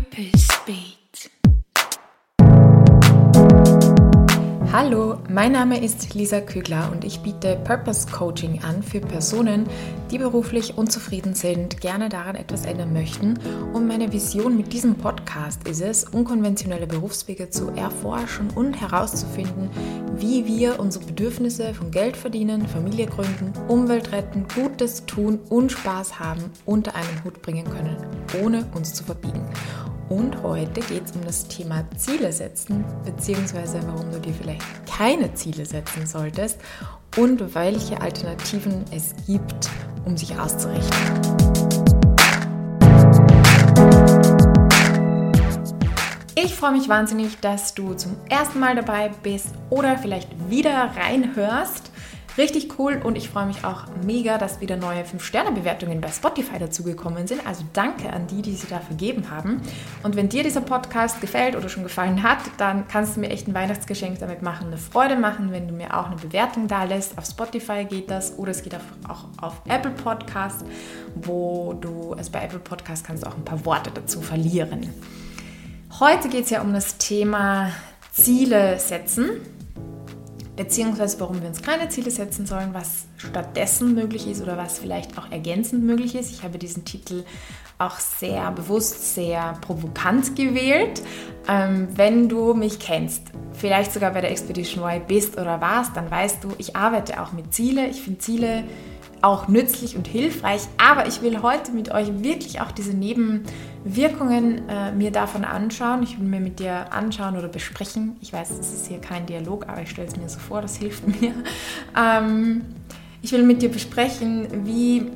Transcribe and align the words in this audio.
Purpose 0.00 0.48
Beat. 0.64 1.30
Hallo, 4.72 5.18
mein 5.28 5.50
Name 5.50 5.84
ist 5.84 6.14
Lisa 6.14 6.40
Kügler 6.40 6.90
und 6.92 7.04
ich 7.04 7.20
biete 7.20 7.56
Purpose 7.64 8.06
Coaching 8.08 8.62
an 8.62 8.84
für 8.84 9.00
Personen, 9.00 9.66
die 10.12 10.18
beruflich 10.18 10.78
unzufrieden 10.78 11.34
sind, 11.34 11.80
gerne 11.80 12.08
daran 12.08 12.36
etwas 12.36 12.64
ändern 12.64 12.92
möchten. 12.92 13.36
Und 13.72 13.88
meine 13.88 14.12
Vision 14.12 14.56
mit 14.56 14.72
diesem 14.72 14.94
Podcast 14.94 15.66
ist 15.68 15.82
es, 15.82 16.04
unkonventionelle 16.04 16.86
Berufswege 16.86 17.50
zu 17.50 17.70
erforschen 17.70 18.48
und 18.50 18.80
herauszufinden, 18.80 19.70
wie 20.14 20.46
wir 20.46 20.78
unsere 20.78 21.04
Bedürfnisse 21.04 21.74
von 21.74 21.90
Geld 21.90 22.16
verdienen, 22.16 22.68
Familie 22.68 23.06
gründen, 23.06 23.52
Umwelt 23.66 24.12
retten, 24.12 24.46
Gutes 24.54 25.04
tun 25.04 25.40
und 25.48 25.72
Spaß 25.72 26.20
haben 26.20 26.44
unter 26.64 26.94
einen 26.94 27.24
Hut 27.24 27.42
bringen 27.42 27.64
können, 27.64 27.96
ohne 28.40 28.64
uns 28.72 28.94
zu 28.94 29.02
verbiegen. 29.02 29.44
Und 30.10 30.42
heute 30.42 30.80
geht 30.80 31.04
es 31.04 31.12
um 31.12 31.24
das 31.24 31.46
Thema 31.46 31.84
Ziele 31.96 32.32
setzen, 32.32 32.84
beziehungsweise 33.04 33.80
warum 33.86 34.10
du 34.10 34.18
dir 34.18 34.34
vielleicht 34.34 34.60
keine 34.84 35.32
Ziele 35.34 35.64
setzen 35.64 36.04
solltest 36.04 36.58
und 37.16 37.54
welche 37.54 38.00
Alternativen 38.00 38.84
es 38.90 39.14
gibt, 39.28 39.70
um 40.04 40.16
sich 40.16 40.36
auszurichten. 40.36 40.90
Ich 46.34 46.56
freue 46.56 46.72
mich 46.72 46.88
wahnsinnig, 46.88 47.38
dass 47.38 47.74
du 47.74 47.94
zum 47.94 48.16
ersten 48.28 48.58
Mal 48.58 48.74
dabei 48.74 49.12
bist 49.22 49.50
oder 49.70 49.96
vielleicht 49.96 50.50
wieder 50.50 50.90
reinhörst. 50.96 51.89
Richtig 52.38 52.78
cool 52.78 53.00
und 53.02 53.16
ich 53.16 53.28
freue 53.28 53.46
mich 53.46 53.64
auch 53.64 53.84
mega, 54.04 54.38
dass 54.38 54.60
wieder 54.60 54.76
neue 54.76 55.02
5-Sterne-Bewertungen 55.02 56.00
bei 56.00 56.08
Spotify 56.08 56.58
dazugekommen 56.58 57.26
sind. 57.26 57.46
Also 57.46 57.64
danke 57.72 58.12
an 58.12 58.26
die, 58.28 58.40
die 58.40 58.54
sie 58.54 58.68
da 58.68 58.78
vergeben 58.78 59.30
haben. 59.30 59.60
Und 60.02 60.16
wenn 60.16 60.28
dir 60.28 60.42
dieser 60.42 60.60
Podcast 60.60 61.20
gefällt 61.20 61.56
oder 61.56 61.68
schon 61.68 61.82
gefallen 61.82 62.22
hat, 62.22 62.38
dann 62.56 62.86
kannst 62.88 63.16
du 63.16 63.20
mir 63.20 63.30
echt 63.30 63.48
ein 63.48 63.54
Weihnachtsgeschenk 63.54 64.20
damit 64.20 64.42
machen, 64.42 64.68
eine 64.68 64.78
Freude 64.78 65.16
machen, 65.16 65.50
wenn 65.50 65.66
du 65.66 65.74
mir 65.74 65.96
auch 65.96 66.06
eine 66.06 66.16
Bewertung 66.16 66.68
da 66.68 66.84
lässt. 66.84 67.18
Auf 67.18 67.26
Spotify 67.26 67.84
geht 67.84 68.10
das 68.10 68.38
oder 68.38 68.52
es 68.52 68.62
geht 68.62 68.74
auch 68.74 69.42
auf 69.42 69.60
Apple 69.68 69.90
Podcast, 69.90 70.64
wo 71.16 71.74
du, 71.80 72.12
also 72.12 72.30
bei 72.30 72.44
Apple 72.44 72.60
Podcast 72.60 73.04
kannst 73.04 73.24
du 73.24 73.28
auch 73.28 73.36
ein 73.36 73.44
paar 73.44 73.64
Worte 73.64 73.90
dazu 73.92 74.20
verlieren. 74.20 74.88
Heute 75.98 76.28
geht 76.28 76.44
es 76.44 76.50
ja 76.50 76.62
um 76.62 76.72
das 76.72 76.96
Thema 76.96 77.70
Ziele 78.12 78.78
setzen 78.78 79.59
beziehungsweise 80.60 81.18
warum 81.20 81.40
wir 81.40 81.48
uns 81.48 81.62
keine 81.62 81.88
Ziele 81.88 82.10
setzen 82.10 82.44
sollen, 82.44 82.74
was 82.74 83.06
stattdessen 83.16 83.94
möglich 83.94 84.26
ist 84.30 84.42
oder 84.42 84.58
was 84.58 84.78
vielleicht 84.78 85.16
auch 85.16 85.32
ergänzend 85.32 85.84
möglich 85.84 86.14
ist. 86.14 86.30
Ich 86.30 86.42
habe 86.42 86.58
diesen 86.58 86.84
Titel 86.84 87.24
auch 87.78 87.98
sehr 87.98 88.50
bewusst, 88.50 89.14
sehr 89.14 89.54
provokant 89.62 90.36
gewählt. 90.36 91.00
Ähm, 91.48 91.88
wenn 91.94 92.28
du 92.28 92.52
mich 92.52 92.78
kennst, 92.78 93.22
vielleicht 93.54 93.90
sogar 93.94 94.10
bei 94.12 94.20
der 94.20 94.32
Expedition 94.32 94.84
Y 94.84 95.00
bist 95.06 95.38
oder 95.38 95.62
warst, 95.62 95.96
dann 95.96 96.10
weißt 96.10 96.44
du, 96.44 96.50
ich 96.58 96.76
arbeite 96.76 97.22
auch 97.22 97.32
mit 97.32 97.54
Ziele. 97.54 97.86
Ich 97.86 98.02
finde 98.02 98.18
Ziele 98.18 98.64
auch 99.22 99.48
nützlich 99.48 99.96
und 99.96 100.06
hilfreich. 100.06 100.62
Aber 100.78 101.06
ich 101.06 101.22
will 101.22 101.42
heute 101.42 101.72
mit 101.72 101.92
euch 101.92 102.22
wirklich 102.22 102.60
auch 102.60 102.72
diese 102.72 102.92
Nebenwirkungen 102.92 104.68
äh, 104.68 104.92
mir 104.92 105.10
davon 105.10 105.44
anschauen. 105.44 106.02
Ich 106.02 106.18
will 106.18 106.26
mir 106.26 106.40
mit 106.40 106.58
dir 106.58 106.92
anschauen 106.92 107.36
oder 107.36 107.48
besprechen. 107.48 108.16
Ich 108.20 108.32
weiß, 108.32 108.50
es 108.50 108.72
ist 108.72 108.86
hier 108.86 109.00
kein 109.00 109.26
Dialog, 109.26 109.68
aber 109.68 109.82
ich 109.82 109.90
stelle 109.90 110.08
es 110.08 110.16
mir 110.16 110.28
so 110.28 110.38
vor, 110.38 110.62
das 110.62 110.76
hilft 110.76 111.06
mir. 111.20 111.34
Ähm, 111.96 112.62
ich 113.22 113.32
will 113.32 113.42
mit 113.42 113.62
dir 113.62 113.70
besprechen, 113.70 114.66
wie 114.66 115.10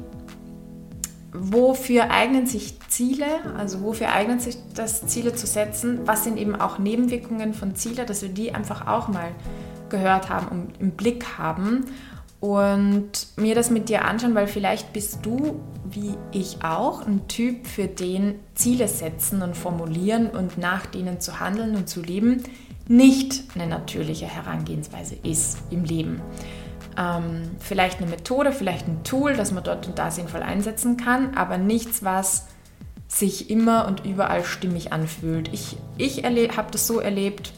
wofür 1.32 2.10
eignen 2.10 2.46
sich 2.46 2.78
Ziele, 2.88 3.26
also 3.58 3.82
wofür 3.82 4.12
eignet 4.12 4.40
sich 4.40 4.56
das, 4.74 5.06
Ziele 5.08 5.34
zu 5.34 5.48
setzen, 5.48 6.00
was 6.04 6.22
sind 6.22 6.38
eben 6.38 6.54
auch 6.54 6.78
Nebenwirkungen 6.78 7.54
von 7.54 7.74
Zielen, 7.74 8.06
dass 8.06 8.22
wir 8.22 8.28
die 8.28 8.54
einfach 8.54 8.86
auch 8.86 9.08
mal 9.08 9.32
gehört 9.88 10.28
haben 10.28 10.46
und 10.48 10.80
im 10.80 10.92
Blick 10.92 11.38
haben 11.38 11.86
und 12.44 13.10
mir 13.36 13.54
das 13.54 13.70
mit 13.70 13.88
dir 13.88 14.04
anschauen, 14.04 14.34
weil 14.34 14.46
vielleicht 14.46 14.92
bist 14.92 15.20
du, 15.24 15.62
wie 15.88 16.14
ich 16.30 16.62
auch, 16.62 17.06
ein 17.06 17.26
Typ, 17.26 17.66
für 17.66 17.86
den 17.86 18.34
Ziele 18.54 18.86
setzen 18.86 19.40
und 19.40 19.56
formulieren 19.56 20.28
und 20.28 20.58
nach 20.58 20.84
denen 20.84 21.20
zu 21.20 21.40
handeln 21.40 21.74
und 21.74 21.88
zu 21.88 22.02
leben 22.02 22.42
nicht 22.86 23.44
eine 23.54 23.66
natürliche 23.66 24.26
Herangehensweise 24.26 25.14
ist 25.22 25.56
im 25.70 25.84
Leben. 25.84 26.20
Ähm, 26.98 27.50
vielleicht 27.60 28.02
eine 28.02 28.10
Methode, 28.10 28.52
vielleicht 28.52 28.88
ein 28.88 29.04
Tool, 29.04 29.32
das 29.32 29.50
man 29.50 29.64
dort 29.64 29.86
und 29.86 29.98
da 29.98 30.10
sinnvoll 30.10 30.42
einsetzen 30.42 30.98
kann, 30.98 31.38
aber 31.38 31.56
nichts, 31.56 32.04
was 32.04 32.48
sich 33.08 33.48
immer 33.48 33.88
und 33.88 34.04
überall 34.04 34.44
stimmig 34.44 34.92
anfühlt. 34.92 35.48
Ich, 35.54 35.78
ich 35.96 36.24
habe 36.24 36.70
das 36.70 36.86
so 36.86 37.00
erlebt, 37.00 37.54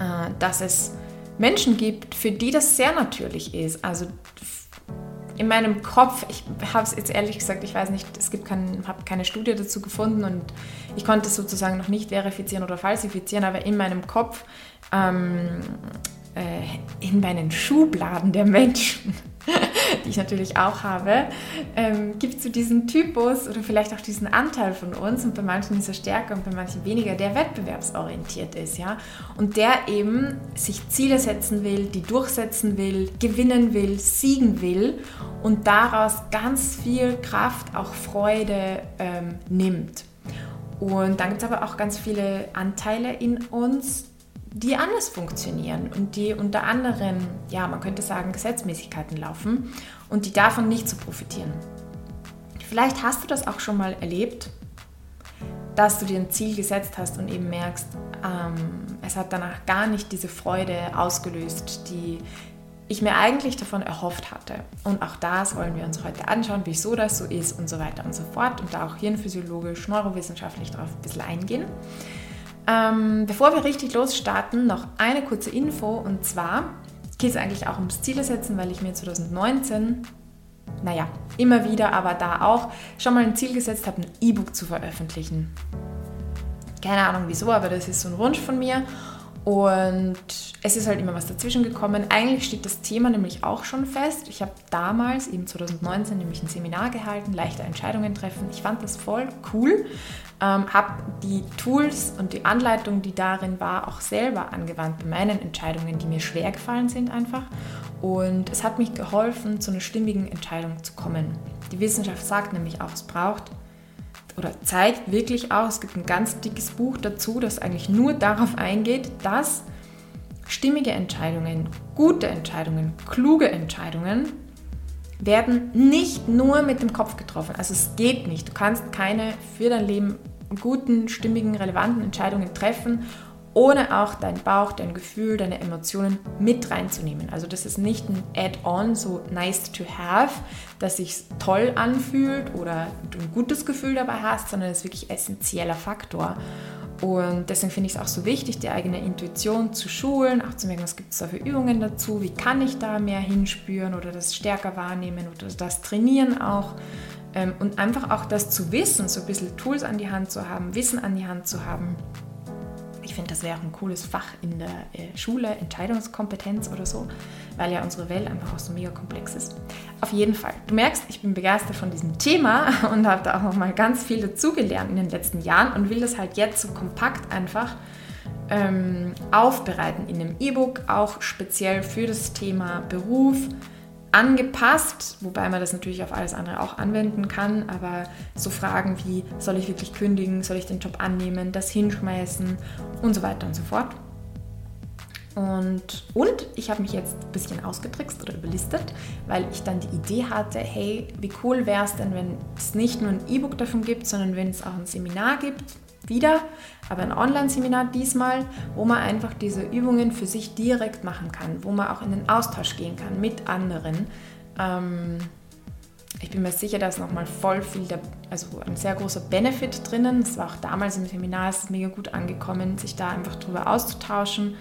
äh, 0.00 0.32
dass 0.40 0.60
es 0.60 0.94
Menschen 1.38 1.76
gibt, 1.76 2.14
für 2.14 2.30
die 2.30 2.50
das 2.50 2.76
sehr 2.76 2.92
natürlich 2.92 3.54
ist. 3.54 3.84
Also 3.84 4.06
in 5.38 5.48
meinem 5.48 5.82
Kopf, 5.82 6.24
ich 6.28 6.44
habe 6.72 6.84
es 6.84 6.96
jetzt 6.96 7.10
ehrlich 7.10 7.38
gesagt, 7.38 7.62
ich 7.62 7.74
weiß 7.74 7.90
nicht, 7.90 8.06
es 8.18 8.30
gibt 8.30 8.46
kein, 8.46 8.86
habe 8.86 9.04
keine 9.04 9.24
Studie 9.24 9.54
dazu 9.54 9.80
gefunden 9.80 10.24
und 10.24 10.42
ich 10.96 11.04
konnte 11.04 11.28
es 11.28 11.36
sozusagen 11.36 11.76
noch 11.76 11.88
nicht 11.88 12.08
verifizieren 12.08 12.64
oder 12.64 12.78
falsifizieren, 12.78 13.44
aber 13.44 13.66
in 13.66 13.76
meinem 13.76 14.06
Kopf, 14.06 14.44
ähm, 14.92 15.60
äh, 16.34 17.06
in 17.06 17.20
meinen 17.20 17.50
Schubladen 17.50 18.32
der 18.32 18.46
Menschen 18.46 19.14
die 20.04 20.10
ich 20.10 20.16
natürlich 20.16 20.56
auch 20.56 20.82
habe, 20.82 21.26
ähm, 21.74 22.18
gibt 22.18 22.36
es 22.36 22.42
so 22.42 22.48
diesen 22.48 22.86
Typus 22.86 23.48
oder 23.48 23.62
vielleicht 23.62 23.92
auch 23.92 24.00
diesen 24.00 24.26
Anteil 24.26 24.72
von 24.72 24.94
uns 24.94 25.24
und 25.24 25.34
bei 25.34 25.42
manchen 25.42 25.78
ist 25.78 25.88
er 25.88 25.94
stärker 25.94 26.34
und 26.34 26.44
bei 26.44 26.54
manchen 26.54 26.84
weniger, 26.84 27.14
der 27.14 27.34
wettbewerbsorientiert 27.34 28.54
ist, 28.54 28.78
ja, 28.78 28.98
und 29.36 29.56
der 29.56 29.88
eben 29.88 30.40
sich 30.54 30.88
Ziele 30.88 31.18
setzen 31.18 31.64
will, 31.64 31.86
die 31.86 32.02
durchsetzen 32.02 32.76
will, 32.76 33.10
gewinnen 33.18 33.74
will, 33.74 33.98
siegen 33.98 34.60
will 34.60 35.00
und 35.42 35.66
daraus 35.66 36.14
ganz 36.30 36.76
viel 36.76 37.16
Kraft, 37.22 37.74
auch 37.74 37.94
Freude 37.94 38.82
ähm, 38.98 39.36
nimmt. 39.48 40.04
Und 40.80 41.20
dann 41.20 41.30
gibt 41.30 41.42
es 41.42 41.50
aber 41.50 41.64
auch 41.64 41.76
ganz 41.76 41.98
viele 41.98 42.48
Anteile 42.52 43.14
in 43.14 43.38
uns, 43.46 44.04
die 44.52 44.76
anders 44.76 45.08
funktionieren 45.08 45.90
und 45.94 46.16
die 46.16 46.32
unter 46.32 46.62
anderen, 46.62 47.26
ja, 47.50 47.66
man 47.66 47.80
könnte 47.80 48.02
sagen, 48.02 48.32
Gesetzmäßigkeiten 48.32 49.16
laufen 49.16 49.72
und 50.08 50.26
die 50.26 50.32
davon 50.32 50.68
nicht 50.68 50.88
zu 50.88 50.96
profitieren. 50.96 51.52
Vielleicht 52.68 53.02
hast 53.02 53.22
du 53.22 53.26
das 53.26 53.46
auch 53.46 53.60
schon 53.60 53.76
mal 53.76 53.96
erlebt, 54.00 54.50
dass 55.76 55.98
du 55.98 56.06
dir 56.06 56.18
ein 56.18 56.30
Ziel 56.30 56.56
gesetzt 56.56 56.98
hast 56.98 57.18
und 57.18 57.28
eben 57.28 57.48
merkst, 57.48 57.86
ähm, 58.24 58.54
es 59.02 59.16
hat 59.16 59.32
danach 59.32 59.66
gar 59.66 59.86
nicht 59.86 60.10
diese 60.10 60.28
Freude 60.28 60.96
ausgelöst, 60.96 61.90
die 61.90 62.18
ich 62.88 63.02
mir 63.02 63.16
eigentlich 63.16 63.56
davon 63.56 63.82
erhofft 63.82 64.30
hatte. 64.30 64.54
Und 64.84 65.02
auch 65.02 65.16
das 65.16 65.56
wollen 65.56 65.76
wir 65.76 65.84
uns 65.84 66.02
heute 66.04 66.28
anschauen, 66.28 66.62
wieso 66.64 66.94
das 66.94 67.18
so 67.18 67.24
ist 67.24 67.58
und 67.58 67.68
so 67.68 67.78
weiter 67.78 68.04
und 68.04 68.14
so 68.14 68.22
fort 68.32 68.60
und 68.60 68.72
da 68.72 68.86
auch 68.86 68.96
hirnphysiologisch, 68.96 69.88
neurowissenschaftlich 69.88 70.70
darauf 70.70 70.88
ein 70.90 71.02
bisschen 71.02 71.22
eingehen. 71.22 71.64
Ähm, 72.66 73.26
bevor 73.26 73.52
wir 73.52 73.64
richtig 73.64 73.94
losstarten, 73.94 74.66
noch 74.66 74.86
eine 74.98 75.22
kurze 75.22 75.50
Info 75.50 75.96
und 75.96 76.24
zwar 76.24 76.74
geht 77.18 77.30
es 77.30 77.36
eigentlich 77.36 77.66
auch 77.66 77.78
ums 77.78 78.02
Ziele 78.02 78.24
setzen, 78.24 78.56
weil 78.56 78.70
ich 78.70 78.82
mir 78.82 78.92
2019, 78.92 80.02
naja, 80.82 81.08
immer 81.38 81.64
wieder, 81.64 81.92
aber 81.92 82.14
da 82.14 82.42
auch 82.42 82.70
schon 82.98 83.14
mal 83.14 83.24
ein 83.24 83.36
Ziel 83.36 83.54
gesetzt 83.54 83.86
habe, 83.86 84.02
ein 84.02 84.06
E-Book 84.20 84.54
zu 84.54 84.66
veröffentlichen. 84.66 85.54
Keine 86.82 87.06
Ahnung 87.06 87.24
wieso, 87.26 87.52
aber 87.52 87.68
das 87.68 87.88
ist 87.88 88.02
so 88.02 88.08
ein 88.08 88.18
Wunsch 88.18 88.38
von 88.38 88.58
mir. 88.58 88.82
Und 89.46 90.16
es 90.64 90.76
ist 90.76 90.88
halt 90.88 90.98
immer 90.98 91.14
was 91.14 91.28
dazwischen 91.28 91.62
gekommen. 91.62 92.06
Eigentlich 92.08 92.46
steht 92.46 92.64
das 92.64 92.80
Thema 92.80 93.10
nämlich 93.10 93.44
auch 93.44 93.62
schon 93.62 93.86
fest. 93.86 94.26
Ich 94.28 94.42
habe 94.42 94.50
damals, 94.70 95.28
eben 95.28 95.46
2019, 95.46 96.18
nämlich 96.18 96.42
ein 96.42 96.48
Seminar 96.48 96.90
gehalten, 96.90 97.32
leichte 97.32 97.62
Entscheidungen 97.62 98.12
treffen. 98.12 98.48
Ich 98.50 98.62
fand 98.62 98.82
das 98.82 98.96
voll 98.96 99.28
cool. 99.52 99.86
Ähm, 100.40 100.74
habe 100.74 100.94
die 101.22 101.44
Tools 101.58 102.12
und 102.18 102.32
die 102.32 102.44
Anleitung, 102.44 103.02
die 103.02 103.14
darin 103.14 103.60
war, 103.60 103.86
auch 103.86 104.00
selber 104.00 104.52
angewandt 104.52 104.98
bei 104.98 105.04
meinen 105.04 105.40
Entscheidungen, 105.40 105.96
die 105.96 106.06
mir 106.06 106.18
schwer 106.18 106.50
gefallen 106.50 106.88
sind 106.88 107.12
einfach. 107.12 107.44
Und 108.02 108.50
es 108.50 108.64
hat 108.64 108.80
mich 108.80 108.94
geholfen, 108.94 109.60
zu 109.60 109.70
einer 109.70 109.78
stimmigen 109.78 110.26
Entscheidung 110.26 110.82
zu 110.82 110.94
kommen. 110.94 111.38
Die 111.70 111.78
Wissenschaft 111.78 112.26
sagt 112.26 112.52
nämlich 112.52 112.80
auch, 112.80 112.92
es 112.92 113.04
braucht 113.04 113.44
oder 114.36 114.52
zeigt 114.62 115.10
wirklich 115.10 115.52
auch, 115.52 115.68
es 115.68 115.80
gibt 115.80 115.96
ein 115.96 116.06
ganz 116.06 116.40
dickes 116.40 116.70
Buch 116.70 116.96
dazu, 116.98 117.40
das 117.40 117.58
eigentlich 117.58 117.88
nur 117.88 118.14
darauf 118.14 118.56
eingeht, 118.56 119.10
dass 119.22 119.62
stimmige 120.46 120.90
Entscheidungen, 120.90 121.68
gute 121.94 122.28
Entscheidungen, 122.28 122.92
kluge 123.08 123.50
Entscheidungen 123.50 124.32
werden 125.18 125.70
nicht 125.72 126.28
nur 126.28 126.62
mit 126.62 126.82
dem 126.82 126.92
Kopf 126.92 127.16
getroffen. 127.16 127.54
Also 127.56 127.72
es 127.72 127.96
geht 127.96 128.26
nicht. 128.26 128.48
Du 128.48 128.52
kannst 128.52 128.92
keine 128.92 129.32
für 129.56 129.70
dein 129.70 129.86
Leben 129.86 130.16
guten, 130.60 131.08
stimmigen, 131.08 131.56
relevanten 131.56 132.02
Entscheidungen 132.02 132.52
treffen, 132.54 133.06
ohne 133.56 134.02
auch 134.02 134.16
deinen 134.16 134.42
Bauch, 134.42 134.72
dein 134.72 134.92
Gefühl, 134.92 135.38
deine 135.38 135.58
Emotionen 135.62 136.18
mit 136.38 136.70
reinzunehmen. 136.70 137.30
Also 137.30 137.46
das 137.46 137.64
ist 137.64 137.78
nicht 137.78 138.06
ein 138.10 138.22
Add-on, 138.36 138.94
so 138.94 139.22
nice 139.30 139.72
to 139.72 139.82
have, 139.96 140.34
dass 140.78 140.98
sich 140.98 141.24
toll 141.38 141.72
anfühlt 141.74 142.54
oder 142.54 142.88
du 143.10 143.18
ein 143.18 143.32
gutes 143.32 143.64
Gefühl 143.64 143.94
dabei 143.94 144.18
hast, 144.20 144.50
sondern 144.50 144.70
es 144.70 144.78
ist 144.78 144.84
wirklich 144.84 145.08
essentieller 145.08 145.74
Faktor. 145.74 146.36
Und 147.00 147.48
deswegen 147.48 147.72
finde 147.72 147.86
ich 147.86 147.94
es 147.94 148.00
auch 148.00 148.08
so 148.08 148.26
wichtig, 148.26 148.58
die 148.58 148.68
eigene 148.68 148.98
Intuition 149.02 149.72
zu 149.72 149.88
schulen, 149.88 150.42
auch 150.42 150.54
zu 150.54 150.66
merken, 150.66 150.82
was 150.82 150.96
gibt 150.96 151.14
es 151.14 151.18
da 151.18 151.26
für 151.26 151.38
Übungen 151.38 151.80
dazu, 151.80 152.20
wie 152.20 152.34
kann 152.34 152.60
ich 152.60 152.76
da 152.76 152.98
mehr 152.98 153.20
hinspüren 153.20 153.94
oder 153.94 154.12
das 154.12 154.36
stärker 154.36 154.76
wahrnehmen 154.76 155.28
oder 155.34 155.48
das 155.48 155.80
trainieren 155.80 156.42
auch. 156.42 156.74
Ähm, 157.34 157.54
und 157.58 157.78
einfach 157.78 158.10
auch 158.10 158.26
das 158.26 158.50
zu 158.50 158.70
wissen, 158.70 159.08
so 159.08 159.20
ein 159.20 159.26
bisschen 159.26 159.56
Tools 159.56 159.82
an 159.82 159.96
die 159.96 160.10
Hand 160.10 160.30
zu 160.30 160.46
haben, 160.46 160.74
Wissen 160.74 160.98
an 160.98 161.16
die 161.16 161.26
Hand 161.26 161.46
zu 161.46 161.64
haben, 161.64 161.96
ich 163.06 163.14
finde, 163.14 163.30
das 163.30 163.42
wäre 163.42 163.58
ein 163.60 163.72
cooles 163.72 164.04
Fach 164.04 164.26
in 164.42 164.58
der 164.58 164.68
äh, 164.92 165.16
Schule, 165.16 165.48
Entscheidungskompetenz 165.48 166.68
oder 166.68 166.84
so, 166.84 167.06
weil 167.56 167.72
ja 167.72 167.82
unsere 167.82 168.08
Welt 168.08 168.26
einfach 168.26 168.54
auch 168.54 168.58
so 168.58 168.72
mega 168.72 168.90
komplex 168.90 169.34
ist. 169.34 169.54
Auf 170.00 170.12
jeden 170.12 170.34
Fall. 170.34 170.54
Du 170.66 170.74
merkst, 170.74 171.04
ich 171.08 171.22
bin 171.22 171.32
begeistert 171.32 171.76
von 171.76 171.90
diesem 171.90 172.18
Thema 172.18 172.66
und 172.92 173.06
habe 173.06 173.22
da 173.22 173.38
auch 173.38 173.42
noch 173.42 173.56
mal 173.56 173.72
ganz 173.72 174.02
viel 174.02 174.20
dazugelernt 174.20 174.90
in 174.90 174.96
den 174.96 175.08
letzten 175.08 175.40
Jahren 175.40 175.72
und 175.72 175.88
will 175.88 176.00
das 176.00 176.18
halt 176.18 176.36
jetzt 176.36 176.60
so 176.60 176.68
kompakt 176.68 177.32
einfach 177.32 177.76
ähm, 178.50 179.12
aufbereiten 179.30 180.08
in 180.08 180.20
einem 180.20 180.36
E-Book, 180.40 180.82
auch 180.88 181.22
speziell 181.22 181.82
für 181.82 182.06
das 182.06 182.32
Thema 182.32 182.82
Beruf, 182.88 183.36
angepasst, 184.16 185.18
wobei 185.20 185.50
man 185.50 185.60
das 185.60 185.74
natürlich 185.74 186.02
auf 186.02 186.10
alles 186.10 186.32
andere 186.32 186.60
auch 186.60 186.78
anwenden 186.78 187.28
kann, 187.28 187.68
aber 187.68 188.04
so 188.34 188.48
Fragen 188.48 188.96
wie, 189.04 189.24
soll 189.38 189.58
ich 189.58 189.68
wirklich 189.68 189.92
kündigen, 189.92 190.42
soll 190.42 190.56
ich 190.56 190.64
den 190.64 190.78
Job 190.78 190.94
annehmen, 190.98 191.52
das 191.52 191.70
hinschmeißen 191.70 192.56
und 193.02 193.14
so 193.14 193.20
weiter 193.20 193.46
und 193.46 193.54
so 193.54 193.62
fort. 193.62 193.94
Und, 195.34 196.04
und 196.14 196.46
ich 196.54 196.70
habe 196.70 196.80
mich 196.80 196.92
jetzt 196.92 197.14
ein 197.22 197.32
bisschen 197.32 197.62
ausgetrickst 197.62 198.22
oder 198.22 198.32
überlistet, 198.32 198.94
weil 199.26 199.46
ich 199.52 199.62
dann 199.62 199.80
die 199.80 199.94
Idee 199.94 200.24
hatte, 200.24 200.60
hey, 200.60 201.08
wie 201.20 201.30
cool 201.44 201.66
wäre 201.66 201.84
es 201.84 201.94
denn, 201.94 202.14
wenn 202.14 202.38
es 202.56 202.74
nicht 202.74 203.02
nur 203.02 203.10
ein 203.10 203.20
E-Book 203.28 203.58
davon 203.58 203.82
gibt, 203.82 204.06
sondern 204.06 204.34
wenn 204.34 204.48
es 204.48 204.62
auch 204.62 204.72
ein 204.72 204.86
Seminar 204.86 205.36
gibt, 205.38 205.62
wieder, 206.06 206.40
aber 206.88 207.02
ein 207.02 207.12
Online-Seminar 207.12 207.86
diesmal, 207.86 208.44
wo 208.74 208.84
man 208.84 208.98
einfach 208.98 209.34
diese 209.34 209.62
Übungen 209.62 210.12
für 210.12 210.26
sich 210.26 210.54
direkt 210.54 211.04
machen 211.04 211.32
kann, 211.32 211.62
wo 211.62 211.72
man 211.72 211.88
auch 211.88 212.02
in 212.02 212.10
den 212.10 212.28
Austausch 212.28 212.76
gehen 212.76 212.96
kann 212.96 213.20
mit 213.20 213.48
anderen. 213.48 214.06
Ähm, 214.58 215.18
ich 216.22 216.30
bin 216.30 216.42
mir 216.42 216.52
sicher, 216.52 216.78
da 216.78 216.88
ist 216.88 216.98
nochmal 216.98 217.26
voll 217.26 217.60
viel, 217.60 217.82
der, 217.82 218.00
also 218.30 218.46
ein 218.66 218.76
sehr 218.76 218.94
großer 218.94 219.20
Benefit 219.20 219.90
drinnen. 219.90 220.20
Es 220.20 220.38
war 220.38 220.46
auch 220.46 220.56
damals 220.56 220.96
im 220.96 221.06
Seminar, 221.06 221.50
es 221.50 221.64
ist 221.64 221.70
mega 221.70 221.88
gut 221.88 222.14
angekommen, 222.14 222.78
sich 222.78 222.96
da 222.96 223.10
einfach 223.10 223.36
drüber 223.36 223.66
auszutauschen. 223.66 224.56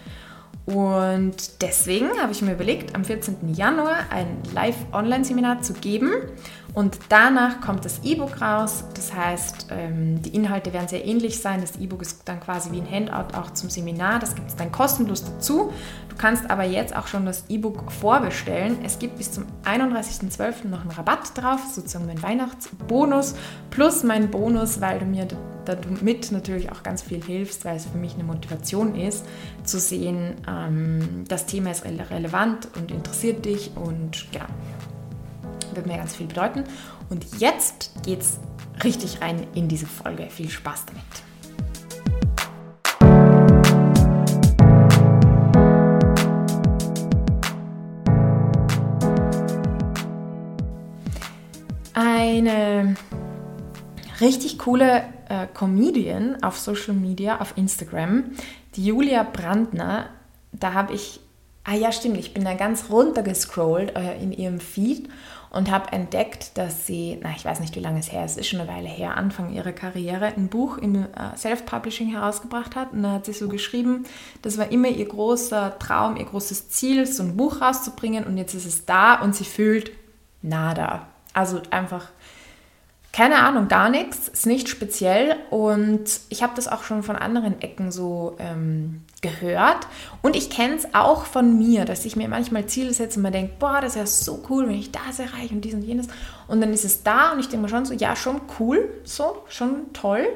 Und 0.66 1.62
deswegen 1.62 2.10
habe 2.20 2.32
ich 2.32 2.42
mir 2.42 2.54
überlegt, 2.54 2.96
am 2.96 3.06
14. 3.06 3.54
Januar 3.54 3.98
ein 4.10 4.40
Live-Online-Seminar 4.54 5.62
zu 5.62 5.74
geben. 5.74 6.12
Und 6.76 7.00
danach 7.08 7.62
kommt 7.62 7.86
das 7.86 8.02
E-Book 8.04 8.42
raus. 8.42 8.84
Das 8.96 9.14
heißt, 9.14 9.68
ähm, 9.72 10.22
die 10.22 10.36
Inhalte 10.36 10.74
werden 10.74 10.90
sehr 10.90 11.06
ähnlich 11.06 11.40
sein. 11.40 11.62
Das 11.62 11.78
E-Book 11.78 12.02
ist 12.02 12.24
dann 12.26 12.42
quasi 12.42 12.70
wie 12.74 12.82
ein 12.82 12.92
Handout 12.92 13.38
auch 13.38 13.52
zum 13.52 13.70
Seminar. 13.70 14.20
Das 14.20 14.36
gibt 14.36 14.50
es 14.50 14.58
dann 14.58 14.74
kostenlos 14.74 15.24
dazu. 15.24 15.72
Du 16.10 16.16
kannst 16.18 16.50
aber 16.50 16.66
jetzt 16.66 16.94
auch 16.94 17.08
schon 17.08 17.26
das 17.26 17.46
E-Book 17.48 17.94
vorbestellen. 17.94 18.84
Es 18.84 19.00
gibt 19.00 19.18
bis 19.18 19.32
zum 19.32 19.46
31.12. 19.64 20.68
noch 20.68 20.82
einen 20.82 20.92
Rabatt 20.92 21.32
drauf, 21.36 21.62
sozusagen 21.74 22.08
mein 22.08 22.22
Weihnachtsbonus 22.22 23.36
plus 23.70 24.04
mein 24.04 24.30
Bonus, 24.30 24.82
weil 24.82 25.00
du 25.00 25.06
mir 25.06 25.28
damit 25.64 26.32
natürlich 26.32 26.72
auch 26.74 26.84
ganz 26.84 27.02
viel 27.02 27.24
hilfst, 27.24 27.64
weil 27.64 27.78
es 27.78 27.86
für 27.86 27.98
mich 27.98 28.16
eine 28.16 28.26
Motivation 28.26 28.96
ist, 28.96 29.26
zu 29.64 29.80
sehen, 29.80 30.36
ähm, 30.48 31.24
das 31.28 31.46
Thema 31.46 31.72
ist 31.72 31.86
relevant 31.86 32.68
und 32.76 32.92
interessiert 32.92 33.46
dich 33.46 33.72
und 33.76 34.32
ja, 34.34 34.46
wird 35.76 35.88
mir 35.88 35.98
ganz 35.98 36.16
viel 36.16 36.28
bedeuten. 36.28 36.64
Und 37.10 37.40
jetzt 37.40 37.92
geht's 38.04 38.40
richtig 38.84 39.22
rein 39.22 39.48
in 39.54 39.68
diese 39.68 39.86
Folge. 39.86 40.28
Viel 40.30 40.50
Spaß 40.50 40.86
damit. 40.86 41.04
Eine 51.94 52.96
richtig 54.20 54.60
coole 54.60 55.04
äh, 55.30 55.48
Comedian 55.54 56.44
auf 56.44 56.58
Social 56.58 56.94
Media, 56.94 57.40
auf 57.40 57.58
Instagram, 57.58 58.32
die 58.76 58.86
Julia 58.86 59.24
Brandner. 59.24 60.10
Da 60.52 60.74
habe 60.74 60.94
ich, 60.94 61.20
ah 61.66 61.74
ja, 61.74 61.92
stimmt, 61.92 62.18
ich 62.18 62.34
bin 62.34 62.46
da 62.46 62.54
ganz 62.54 62.90
runter 62.90 63.24
gescrollt 63.24 63.96
äh, 63.96 64.18
in 64.22 64.32
ihrem 64.32 64.60
Feed 64.60 65.10
und 65.50 65.72
habe 65.72 65.92
entdeckt, 65.94 66.58
dass 66.58 66.86
sie, 66.86 67.18
na, 67.22 67.32
ich 67.36 67.46
weiß 67.46 67.60
nicht, 67.60 67.76
wie 67.76 67.80
lange 67.80 68.00
es 68.00 68.12
her 68.12 68.26
ist, 68.26 68.38
ist 68.38 68.48
schon 68.48 68.60
eine 68.60 68.70
Weile 68.70 68.88
her, 68.88 69.18
Anfang 69.18 69.54
ihrer 69.54 69.72
Karriere, 69.72 70.26
ein 70.26 70.50
Buch 70.50 70.78
im 70.78 70.96
äh, 70.96 71.08
Self-Publishing 71.38 72.10
herausgebracht 72.10 72.76
hat. 72.76 72.94
Und 72.94 73.04
da 73.04 73.14
hat 73.14 73.26
sie 73.26 73.34
so 73.34 73.48
geschrieben, 73.48 74.06
das 74.42 74.58
war 74.58 74.72
immer 74.72 74.90
ihr 74.90 75.08
großer 75.08 75.80
Traum, 75.80 76.18
ihr 76.18 76.26
großes 76.26 76.70
Ziel, 76.70 77.08
so 77.08 77.24
ein 77.24 77.38
Buch 77.38 77.62
rauszubringen 77.62 78.26
und 78.26 78.38
jetzt 78.38 78.54
ist 78.54 78.66
es 78.66 78.86
da 78.86 79.16
und 79.22 79.36
sie 79.36 79.46
fühlt 79.46 79.92
nada. 80.42 81.08
Also 81.34 81.62
einfach 81.72 82.10
keine 83.16 83.38
Ahnung, 83.38 83.70
gar 83.70 83.90
nichts, 83.90 84.28
ist 84.28 84.46
nicht 84.46 84.68
speziell. 84.68 85.38
Und 85.50 86.04
ich 86.28 86.44
habe 86.44 86.52
das 86.54 86.68
auch 86.68 86.84
schon 86.84 87.02
von 87.02 87.16
anderen 87.16 87.62
Ecken 87.62 87.90
so 87.90 88.36
ähm, 88.40 89.04
gehört. 89.22 89.88
Und 90.22 90.36
ich 90.36 90.50
kenne 90.50 90.76
es 90.76 90.94
auch 90.94 91.24
von 91.26 91.58
mir, 91.58 91.86
dass 91.86 92.04
ich 92.04 92.18
mir 92.18 92.28
manchmal 92.28 92.66
Ziele 92.66 92.94
setze 92.94 93.20
und 93.20 93.24
man 93.24 93.32
denkt, 93.32 93.58
boah, 93.58 93.80
das 93.80 93.96
wäre 93.96 94.06
so 94.06 94.44
cool, 94.50 94.68
wenn 94.68 94.76
ich 94.76 94.92
das 94.92 95.20
erreiche 95.20 95.56
und 95.56 95.62
dies 95.62 95.74
und 95.74 95.84
jenes. 95.84 96.08
Und 96.50 96.60
dann 96.60 96.74
ist 96.74 96.84
es 96.84 97.04
da 97.04 97.32
und 97.32 97.40
ich 97.40 97.48
denke 97.48 97.64
mir 97.64 97.70
schon 97.70 97.86
so, 97.86 97.94
ja, 97.94 98.18
schon 98.18 98.42
cool, 98.60 98.90
so, 99.06 99.46
schon 99.48 99.94
toll, 99.94 100.28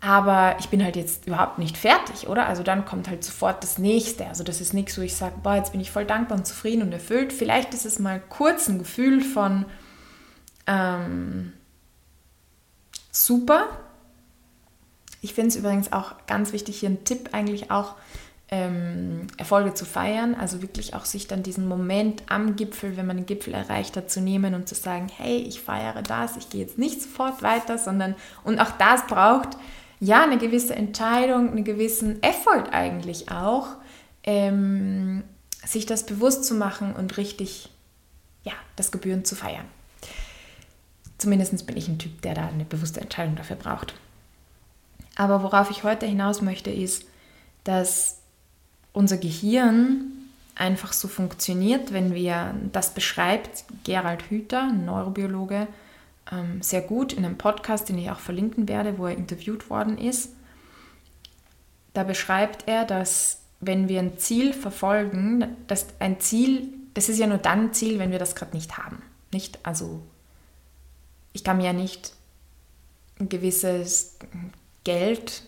aber 0.00 0.54
ich 0.60 0.68
bin 0.68 0.84
halt 0.84 0.94
jetzt 0.94 1.26
überhaupt 1.26 1.58
nicht 1.58 1.76
fertig, 1.76 2.28
oder? 2.28 2.46
Also 2.46 2.62
dann 2.62 2.84
kommt 2.84 3.08
halt 3.08 3.24
sofort 3.24 3.64
das 3.64 3.78
nächste, 3.78 4.28
also 4.28 4.44
das 4.44 4.60
ist 4.60 4.74
nichts, 4.74 4.96
wo 4.96 5.02
ich 5.02 5.16
sage, 5.16 5.34
boah, 5.42 5.56
jetzt 5.56 5.72
bin 5.72 5.80
ich 5.80 5.90
voll 5.90 6.04
dankbar 6.04 6.38
und 6.38 6.46
zufrieden 6.46 6.82
und 6.82 6.92
erfüllt, 6.92 7.32
vielleicht 7.32 7.74
ist 7.74 7.84
es 7.84 7.98
mal 7.98 8.22
kurz 8.28 8.68
ein 8.68 8.78
Gefühl 8.78 9.22
von, 9.22 9.64
ähm, 10.68 11.52
super. 13.24 13.68
Ich 15.22 15.34
finde 15.34 15.48
es 15.48 15.56
übrigens 15.56 15.92
auch 15.92 16.14
ganz 16.26 16.52
wichtig, 16.52 16.78
hier 16.78 16.90
ein 16.90 17.04
Tipp 17.04 17.30
eigentlich 17.32 17.70
auch, 17.70 17.94
ähm, 18.48 19.26
Erfolge 19.38 19.74
zu 19.74 19.84
feiern, 19.84 20.34
also 20.36 20.62
wirklich 20.62 20.94
auch 20.94 21.04
sich 21.04 21.26
dann 21.26 21.42
diesen 21.42 21.66
Moment 21.66 22.22
am 22.28 22.54
Gipfel, 22.54 22.96
wenn 22.96 23.06
man 23.06 23.16
den 23.16 23.26
Gipfel 23.26 23.54
erreicht 23.54 23.96
hat, 23.96 24.10
zu 24.10 24.20
nehmen 24.20 24.54
und 24.54 24.68
zu 24.68 24.76
sagen, 24.76 25.08
hey, 25.16 25.38
ich 25.38 25.60
feiere 25.60 26.02
das, 26.02 26.36
ich 26.36 26.48
gehe 26.48 26.60
jetzt 26.60 26.78
nicht 26.78 27.02
sofort 27.02 27.42
weiter, 27.42 27.76
sondern 27.76 28.14
und 28.44 28.60
auch 28.60 28.70
das 28.78 29.04
braucht 29.06 29.56
ja 29.98 30.22
eine 30.22 30.38
gewisse 30.38 30.76
Entscheidung, 30.76 31.48
einen 31.50 31.64
gewissen 31.64 32.22
Effort 32.22 32.68
eigentlich 32.70 33.32
auch, 33.32 33.68
ähm, 34.22 35.24
sich 35.64 35.86
das 35.86 36.06
bewusst 36.06 36.44
zu 36.44 36.54
machen 36.54 36.94
und 36.94 37.16
richtig, 37.16 37.70
ja, 38.44 38.52
das 38.76 38.92
Gebühren 38.92 39.24
zu 39.24 39.34
feiern. 39.34 39.66
Zumindest 41.18 41.66
bin 41.66 41.76
ich 41.76 41.88
ein 41.88 41.98
Typ, 41.98 42.22
der 42.22 42.34
da 42.34 42.46
eine 42.46 42.64
bewusste 42.64 43.00
Entscheidung 43.00 43.36
dafür 43.36 43.56
braucht. 43.56 43.94
Aber 45.16 45.42
worauf 45.42 45.70
ich 45.70 45.82
heute 45.82 46.06
hinaus 46.06 46.42
möchte, 46.42 46.70
ist, 46.70 47.06
dass 47.64 48.18
unser 48.92 49.16
Gehirn 49.16 50.12
einfach 50.54 50.92
so 50.92 51.08
funktioniert, 51.08 51.92
wenn 51.92 52.14
wir, 52.14 52.54
das 52.72 52.94
beschreibt 52.94 53.64
Gerald 53.84 54.22
Hüther, 54.30 54.72
Neurobiologe, 54.72 55.68
ähm, 56.32 56.62
sehr 56.62 56.80
gut 56.80 57.12
in 57.12 57.24
einem 57.24 57.38
Podcast, 57.38 57.88
den 57.88 57.98
ich 57.98 58.10
auch 58.10 58.18
verlinken 58.18 58.68
werde, 58.68 58.98
wo 58.98 59.06
er 59.06 59.16
interviewt 59.16 59.70
worden 59.70 59.98
ist. 59.98 60.32
Da 61.92 62.04
beschreibt 62.04 62.68
er, 62.68 62.84
dass 62.84 63.40
wenn 63.60 63.88
wir 63.88 64.00
ein 64.00 64.18
Ziel 64.18 64.52
verfolgen, 64.52 65.56
dass 65.66 65.86
ein 65.98 66.20
Ziel, 66.20 66.68
das 66.94 67.08
ist 67.08 67.18
ja 67.18 67.26
nur 67.26 67.38
dann 67.38 67.66
ein 67.66 67.74
Ziel, 67.74 67.98
wenn 67.98 68.10
wir 68.10 68.18
das 68.18 68.34
gerade 68.34 68.54
nicht 68.54 68.76
haben. 68.76 69.02
Nicht? 69.32 69.58
Also 69.62 70.02
ich 71.36 71.44
kann 71.44 71.58
mir 71.58 71.64
ja 71.64 71.72
nicht 71.74 72.14
ein 73.20 73.28
gewisses 73.28 74.16
Geld 74.84 75.42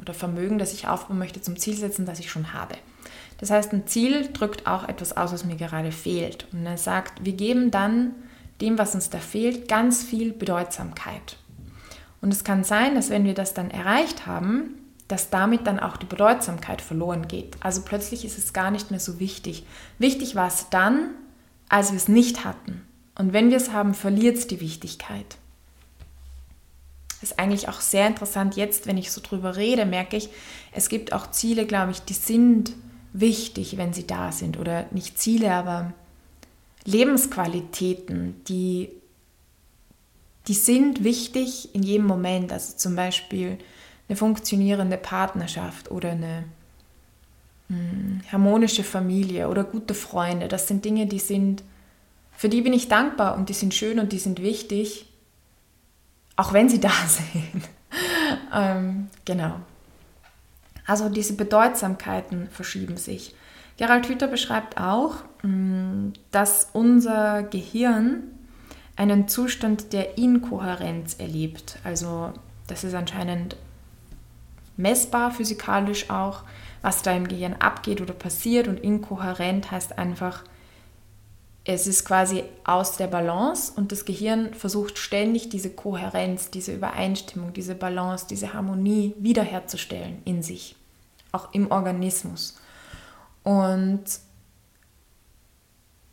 oder 0.00 0.12
Vermögen, 0.12 0.58
das 0.58 0.72
ich 0.72 0.88
aufbauen 0.88 1.18
möchte, 1.18 1.40
zum 1.40 1.56
Ziel 1.56 1.76
setzen, 1.76 2.06
das 2.06 2.18
ich 2.18 2.28
schon 2.28 2.52
habe. 2.52 2.74
Das 3.38 3.50
heißt, 3.50 3.72
ein 3.72 3.86
Ziel 3.86 4.32
drückt 4.32 4.66
auch 4.66 4.88
etwas 4.88 5.16
aus, 5.16 5.32
was 5.32 5.44
mir 5.44 5.54
gerade 5.54 5.92
fehlt. 5.92 6.48
Und 6.52 6.66
er 6.66 6.76
sagt, 6.76 7.24
wir 7.24 7.34
geben 7.34 7.70
dann 7.70 8.16
dem, 8.60 8.78
was 8.78 8.96
uns 8.96 9.10
da 9.10 9.18
fehlt, 9.18 9.68
ganz 9.68 10.02
viel 10.02 10.32
Bedeutsamkeit. 10.32 11.36
Und 12.20 12.32
es 12.32 12.42
kann 12.42 12.64
sein, 12.64 12.96
dass 12.96 13.08
wenn 13.08 13.24
wir 13.24 13.34
das 13.34 13.54
dann 13.54 13.70
erreicht 13.70 14.26
haben, 14.26 14.74
dass 15.06 15.30
damit 15.30 15.68
dann 15.68 15.78
auch 15.78 15.96
die 15.96 16.06
Bedeutsamkeit 16.06 16.82
verloren 16.82 17.28
geht. 17.28 17.56
Also 17.60 17.82
plötzlich 17.82 18.24
ist 18.24 18.38
es 18.38 18.52
gar 18.52 18.72
nicht 18.72 18.90
mehr 18.90 18.98
so 18.98 19.20
wichtig. 19.20 19.64
Wichtig 20.00 20.34
war 20.34 20.48
es 20.48 20.68
dann, 20.68 21.10
als 21.68 21.92
wir 21.92 21.96
es 21.96 22.08
nicht 22.08 22.44
hatten. 22.44 22.87
Und 23.18 23.32
wenn 23.32 23.50
wir 23.50 23.58
es 23.58 23.72
haben, 23.72 23.94
verliert 23.94 24.36
es 24.38 24.46
die 24.46 24.60
Wichtigkeit. 24.60 25.36
ist 27.20 27.38
eigentlich 27.38 27.68
auch 27.68 27.80
sehr 27.80 28.06
interessant. 28.06 28.56
Jetzt, 28.56 28.86
wenn 28.86 28.96
ich 28.96 29.10
so 29.10 29.20
drüber 29.20 29.56
rede, 29.56 29.84
merke 29.84 30.16
ich, 30.16 30.30
es 30.72 30.88
gibt 30.88 31.12
auch 31.12 31.30
Ziele, 31.30 31.66
glaube 31.66 31.90
ich, 31.90 32.00
die 32.00 32.14
sind 32.14 32.72
wichtig, 33.12 33.76
wenn 33.76 33.92
sie 33.92 34.06
da 34.06 34.30
sind. 34.30 34.56
Oder 34.58 34.86
nicht 34.92 35.18
Ziele, 35.18 35.52
aber 35.52 35.92
Lebensqualitäten, 36.84 38.42
die, 38.46 38.90
die 40.46 40.54
sind 40.54 41.02
wichtig 41.02 41.74
in 41.74 41.82
jedem 41.82 42.06
Moment. 42.06 42.52
Also 42.52 42.76
zum 42.76 42.94
Beispiel 42.94 43.58
eine 44.08 44.16
funktionierende 44.16 44.96
Partnerschaft 44.96 45.90
oder 45.90 46.12
eine 46.12 46.44
hm, 47.68 48.22
harmonische 48.30 48.84
Familie 48.84 49.48
oder 49.48 49.64
gute 49.64 49.94
Freunde. 49.94 50.48
Das 50.48 50.68
sind 50.68 50.84
Dinge, 50.84 51.06
die 51.06 51.18
sind, 51.18 51.62
für 52.38 52.48
die 52.48 52.62
bin 52.62 52.72
ich 52.72 52.86
dankbar 52.86 53.36
und 53.36 53.48
die 53.48 53.52
sind 53.52 53.74
schön 53.74 53.98
und 53.98 54.12
die 54.12 54.20
sind 54.20 54.40
wichtig, 54.40 55.06
auch 56.36 56.52
wenn 56.52 56.68
sie 56.68 56.78
da 56.80 56.92
sind. 57.08 57.68
ähm, 58.54 59.08
genau. 59.24 59.56
Also 60.86 61.08
diese 61.08 61.34
Bedeutsamkeiten 61.34 62.48
verschieben 62.48 62.96
sich. 62.96 63.34
Gerald 63.76 64.08
Hüther 64.08 64.28
beschreibt 64.28 64.78
auch, 64.78 65.16
mm, 65.42 66.10
dass 66.30 66.68
unser 66.72 67.42
Gehirn 67.42 68.22
einen 68.94 69.26
Zustand 69.26 69.92
der 69.92 70.16
Inkohärenz 70.16 71.14
erlebt. 71.14 71.80
Also 71.82 72.32
das 72.68 72.84
ist 72.84 72.94
anscheinend 72.94 73.56
messbar 74.76 75.32
physikalisch 75.32 76.08
auch, 76.08 76.44
was 76.82 77.02
da 77.02 77.10
im 77.10 77.26
Gehirn 77.26 77.54
abgeht 77.54 78.00
oder 78.00 78.14
passiert. 78.14 78.68
Und 78.68 78.78
inkohärent 78.78 79.72
heißt 79.72 79.98
einfach, 79.98 80.44
es 81.68 81.86
ist 81.86 82.06
quasi 82.06 82.44
aus 82.64 82.96
der 82.96 83.08
Balance 83.08 83.74
und 83.76 83.92
das 83.92 84.06
Gehirn 84.06 84.54
versucht 84.54 84.96
ständig 84.96 85.50
diese 85.50 85.68
Kohärenz, 85.68 86.50
diese 86.50 86.72
Übereinstimmung, 86.72 87.52
diese 87.52 87.74
Balance, 87.74 88.26
diese 88.26 88.54
Harmonie 88.54 89.14
wiederherzustellen 89.18 90.22
in 90.24 90.42
sich, 90.42 90.76
auch 91.30 91.52
im 91.52 91.70
Organismus. 91.70 92.58
Und 93.44 94.02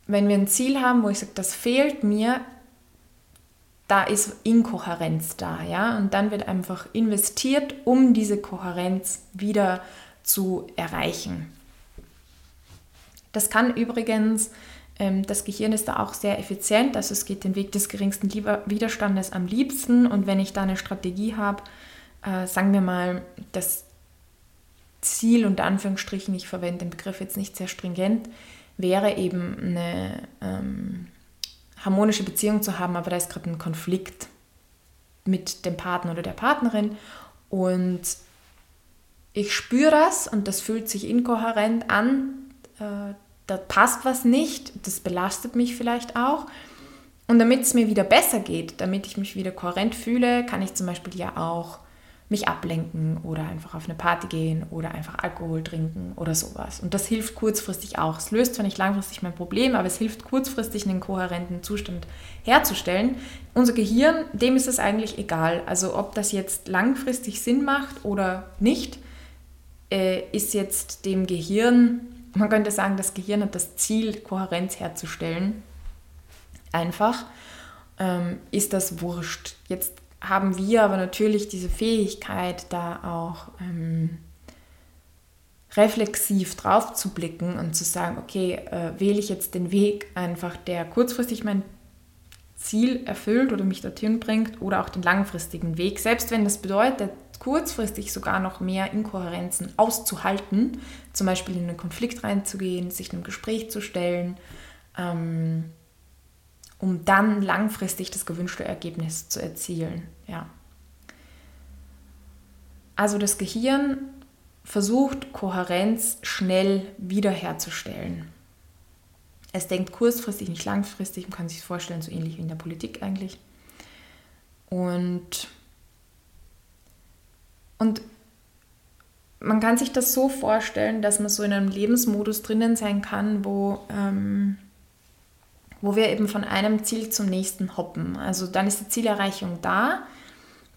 wenn 0.06 0.28
wir 0.28 0.34
ein 0.34 0.46
Ziel 0.46 0.78
haben, 0.82 1.02
wo 1.02 1.08
ich 1.08 1.20
sage, 1.20 1.32
das 1.34 1.54
fehlt 1.54 2.04
mir, 2.04 2.42
da 3.88 4.04
ist 4.04 4.36
Inkohärenz 4.42 5.36
da, 5.36 5.62
ja, 5.62 5.96
und 5.96 6.12
dann 6.12 6.30
wird 6.30 6.48
einfach 6.48 6.86
investiert, 6.92 7.76
um 7.86 8.12
diese 8.12 8.36
Kohärenz 8.36 9.22
wieder 9.32 9.80
zu 10.22 10.66
erreichen. 10.76 11.50
Das 13.32 13.48
kann 13.48 13.74
übrigens 13.74 14.50
das 14.98 15.44
Gehirn 15.44 15.72
ist 15.72 15.88
da 15.88 15.98
auch 15.98 16.14
sehr 16.14 16.38
effizient, 16.38 16.96
also 16.96 17.12
es 17.12 17.26
geht 17.26 17.44
den 17.44 17.54
Weg 17.54 17.70
des 17.72 17.88
geringsten 17.88 18.32
Widerstandes 18.32 19.32
am 19.32 19.46
liebsten. 19.46 20.06
Und 20.06 20.26
wenn 20.26 20.40
ich 20.40 20.54
da 20.54 20.62
eine 20.62 20.78
Strategie 20.78 21.36
habe, 21.36 21.62
äh, 22.22 22.46
sagen 22.46 22.72
wir 22.72 22.80
mal, 22.80 23.22
das 23.52 23.84
Ziel 25.02 25.44
unter 25.44 25.64
Anführungsstrichen, 25.64 26.34
ich 26.34 26.48
verwende 26.48 26.78
den 26.78 26.90
Begriff 26.90 27.20
jetzt 27.20 27.36
nicht 27.36 27.56
sehr 27.56 27.68
stringent, 27.68 28.28
wäre 28.78 29.16
eben 29.16 29.56
eine 29.58 30.22
ähm, 30.40 31.08
harmonische 31.84 32.24
Beziehung 32.24 32.62
zu 32.62 32.78
haben, 32.78 32.96
aber 32.96 33.10
da 33.10 33.16
ist 33.16 33.30
gerade 33.30 33.50
ein 33.50 33.58
Konflikt 33.58 34.28
mit 35.24 35.64
dem 35.66 35.76
Partner 35.76 36.12
oder 36.12 36.22
der 36.22 36.32
Partnerin 36.32 36.96
und 37.48 38.02
ich 39.32 39.54
spüre 39.54 39.90
das 39.90 40.26
und 40.26 40.48
das 40.48 40.62
fühlt 40.62 40.88
sich 40.88 41.08
inkohärent 41.08 41.90
an. 41.90 42.54
Äh, 42.78 43.14
da 43.46 43.56
passt 43.56 44.04
was 44.04 44.24
nicht, 44.24 44.72
das 44.86 45.00
belastet 45.00 45.56
mich 45.56 45.76
vielleicht 45.76 46.16
auch. 46.16 46.46
Und 47.28 47.38
damit 47.38 47.62
es 47.62 47.74
mir 47.74 47.88
wieder 47.88 48.04
besser 48.04 48.40
geht, 48.40 48.80
damit 48.80 49.06
ich 49.06 49.16
mich 49.16 49.34
wieder 49.34 49.50
kohärent 49.50 49.94
fühle, 49.94 50.46
kann 50.46 50.62
ich 50.62 50.74
zum 50.74 50.86
Beispiel 50.86 51.16
ja 51.16 51.36
auch 51.36 51.80
mich 52.28 52.48
ablenken 52.48 53.18
oder 53.22 53.46
einfach 53.46 53.74
auf 53.74 53.84
eine 53.84 53.94
Party 53.94 54.26
gehen 54.26 54.66
oder 54.70 54.92
einfach 54.92 55.18
Alkohol 55.22 55.62
trinken 55.62 56.12
oder 56.16 56.34
sowas. 56.34 56.80
Und 56.80 56.92
das 56.92 57.06
hilft 57.06 57.36
kurzfristig 57.36 57.98
auch. 57.98 58.18
Es 58.18 58.32
löst 58.32 58.56
zwar 58.56 58.64
nicht 58.64 58.78
langfristig 58.78 59.22
mein 59.22 59.34
Problem, 59.34 59.76
aber 59.76 59.86
es 59.86 59.98
hilft 59.98 60.24
kurzfristig 60.24 60.88
einen 60.88 60.98
kohärenten 60.98 61.62
Zustand 61.62 62.06
herzustellen. 62.42 63.16
Unser 63.54 63.74
Gehirn, 63.74 64.24
dem 64.32 64.56
ist 64.56 64.66
es 64.66 64.80
eigentlich 64.80 65.18
egal. 65.18 65.62
Also 65.66 65.96
ob 65.96 66.16
das 66.16 66.32
jetzt 66.32 66.66
langfristig 66.66 67.40
Sinn 67.40 67.64
macht 67.64 68.04
oder 68.04 68.50
nicht, 68.58 68.98
äh, 69.92 70.22
ist 70.32 70.52
jetzt 70.52 71.04
dem 71.04 71.28
Gehirn 71.28 72.00
man 72.36 72.48
könnte 72.48 72.70
sagen, 72.70 72.96
das 72.96 73.14
Gehirn 73.14 73.42
hat 73.42 73.54
das 73.54 73.76
Ziel, 73.76 74.20
Kohärenz 74.20 74.78
herzustellen. 74.78 75.62
Einfach 76.72 77.24
ähm, 77.98 78.38
ist 78.50 78.72
das 78.72 79.00
wurscht. 79.00 79.56
Jetzt 79.68 79.94
haben 80.20 80.56
wir 80.58 80.82
aber 80.82 80.96
natürlich 80.96 81.48
diese 81.48 81.68
Fähigkeit, 81.68 82.66
da 82.70 83.00
auch 83.04 83.52
ähm, 83.60 84.18
reflexiv 85.76 86.54
drauf 86.56 86.94
zu 86.94 87.10
blicken 87.10 87.58
und 87.58 87.74
zu 87.74 87.84
sagen, 87.84 88.18
okay, 88.18 88.54
äh, 88.70 88.98
wähle 88.98 89.18
ich 89.18 89.28
jetzt 89.28 89.54
den 89.54 89.70
Weg 89.70 90.06
einfach, 90.14 90.56
der 90.56 90.84
kurzfristig 90.84 91.44
mein 91.44 91.62
Ziel 92.56 93.04
erfüllt 93.04 93.52
oder 93.52 93.64
mich 93.64 93.82
dorthin 93.82 94.18
bringt 94.18 94.60
oder 94.60 94.80
auch 94.80 94.88
den 94.88 95.02
langfristigen 95.02 95.76
Weg, 95.76 96.00
selbst 96.00 96.30
wenn 96.30 96.44
das 96.44 96.58
bedeutet, 96.58 97.10
kurzfristig 97.38 98.12
sogar 98.12 98.40
noch 98.40 98.60
mehr 98.60 98.92
Inkohärenzen 98.92 99.72
auszuhalten, 99.76 100.80
zum 101.12 101.26
Beispiel 101.26 101.56
in 101.56 101.68
einen 101.68 101.76
Konflikt 101.76 102.24
reinzugehen, 102.24 102.90
sich 102.90 103.12
einem 103.12 103.22
Gespräch 103.22 103.70
zu 103.70 103.80
stellen, 103.80 104.36
ähm, 104.96 105.64
um 106.78 107.04
dann 107.04 107.42
langfristig 107.42 108.10
das 108.10 108.26
gewünschte 108.26 108.64
Ergebnis 108.64 109.28
zu 109.28 109.40
erzielen. 109.40 110.02
Ja. 110.26 110.48
Also 112.96 113.18
das 113.18 113.38
Gehirn 113.38 113.98
versucht 114.64 115.32
Kohärenz 115.32 116.18
schnell 116.22 116.86
wiederherzustellen. 116.98 118.28
Es 119.52 119.68
denkt 119.68 119.92
kurzfristig, 119.92 120.48
nicht 120.48 120.64
langfristig, 120.64 121.28
man 121.28 121.36
kann 121.36 121.48
sich 121.48 121.62
vorstellen, 121.62 122.02
so 122.02 122.10
ähnlich 122.10 122.36
wie 122.36 122.42
in 122.42 122.48
der 122.48 122.56
Politik 122.56 123.02
eigentlich. 123.02 123.38
Und 124.68 125.48
und 127.78 128.00
man 129.40 129.60
kann 129.60 129.78
sich 129.78 129.92
das 129.92 130.12
so 130.12 130.28
vorstellen, 130.28 131.02
dass 131.02 131.20
man 131.20 131.28
so 131.28 131.42
in 131.42 131.52
einem 131.52 131.68
Lebensmodus 131.68 132.42
drinnen 132.42 132.76
sein 132.76 133.02
kann, 133.02 133.44
wo, 133.44 133.80
ähm, 133.90 134.58
wo 135.82 135.94
wir 135.94 136.08
eben 136.08 136.26
von 136.26 136.42
einem 136.42 136.84
Ziel 136.84 137.10
zum 137.10 137.26
nächsten 137.26 137.76
hoppen. 137.76 138.16
Also 138.16 138.46
dann 138.46 138.66
ist 138.66 138.80
die 138.80 138.88
Zielerreichung 138.88 139.58
da, 139.62 140.00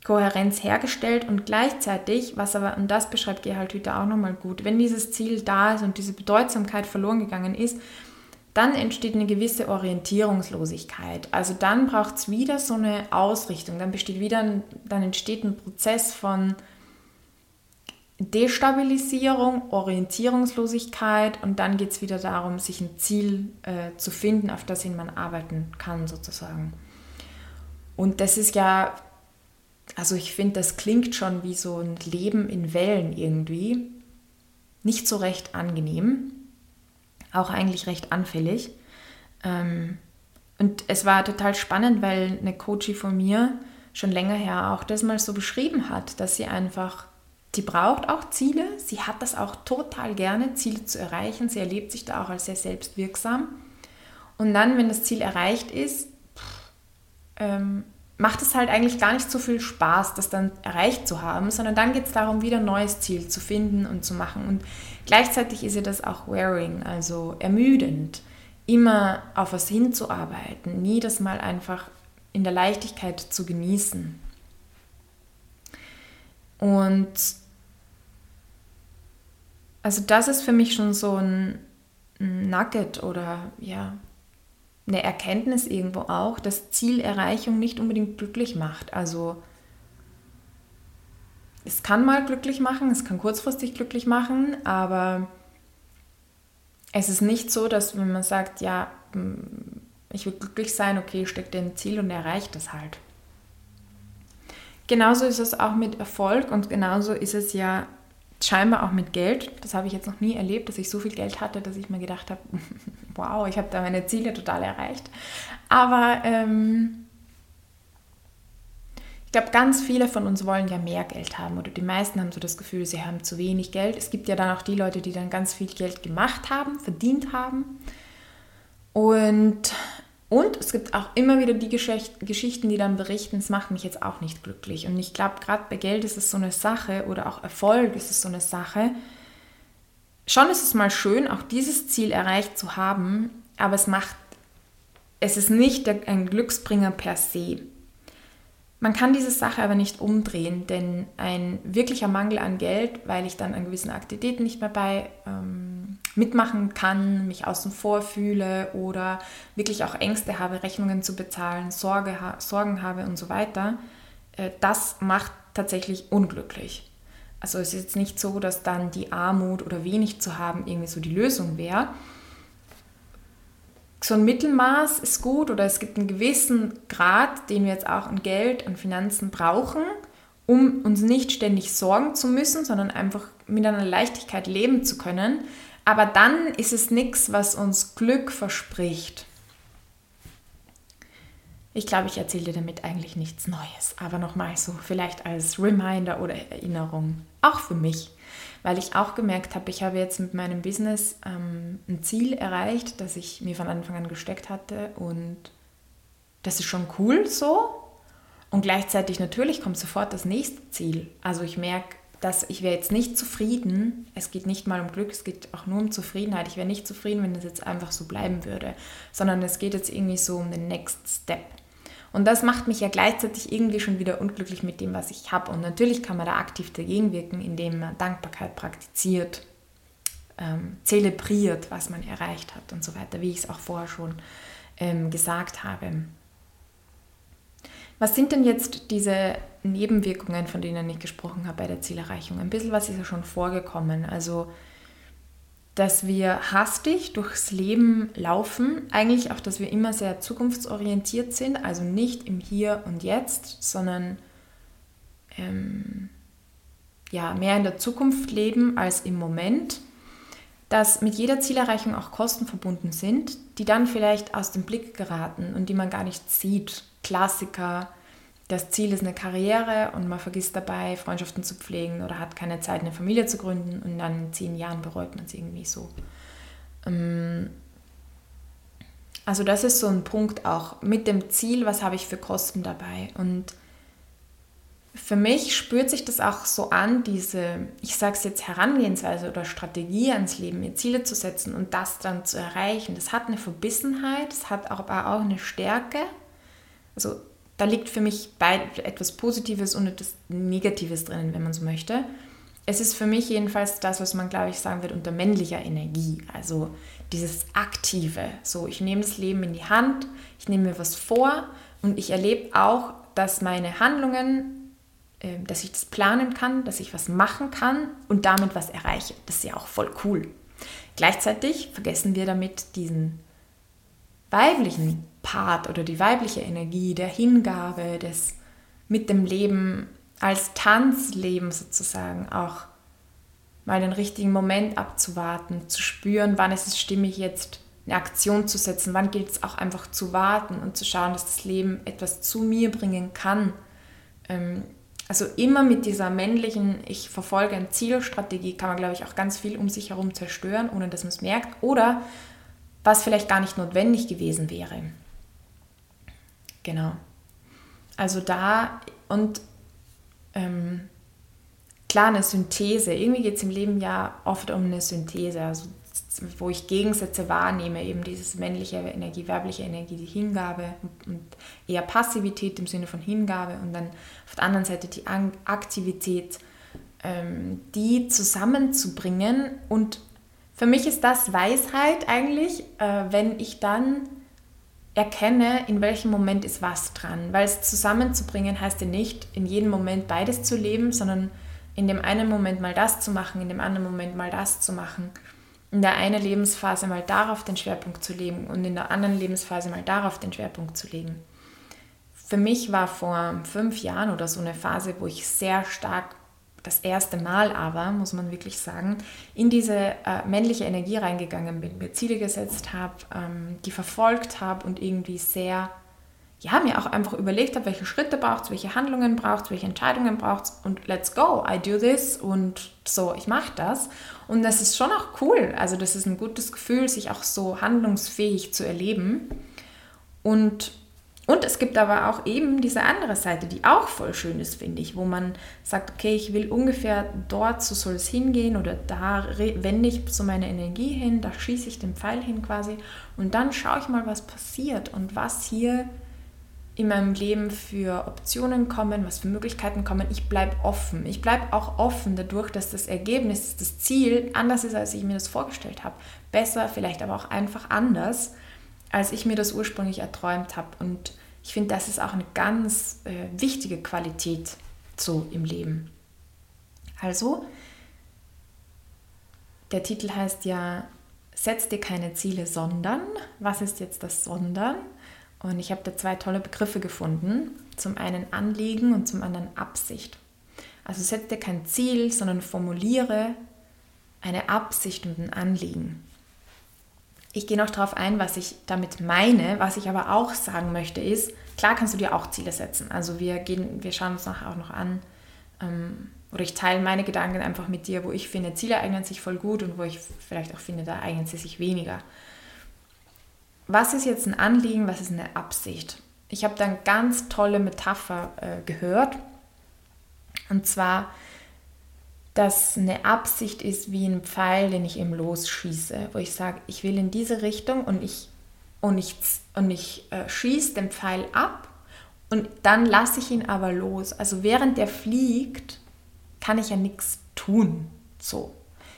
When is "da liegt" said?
297.60-297.90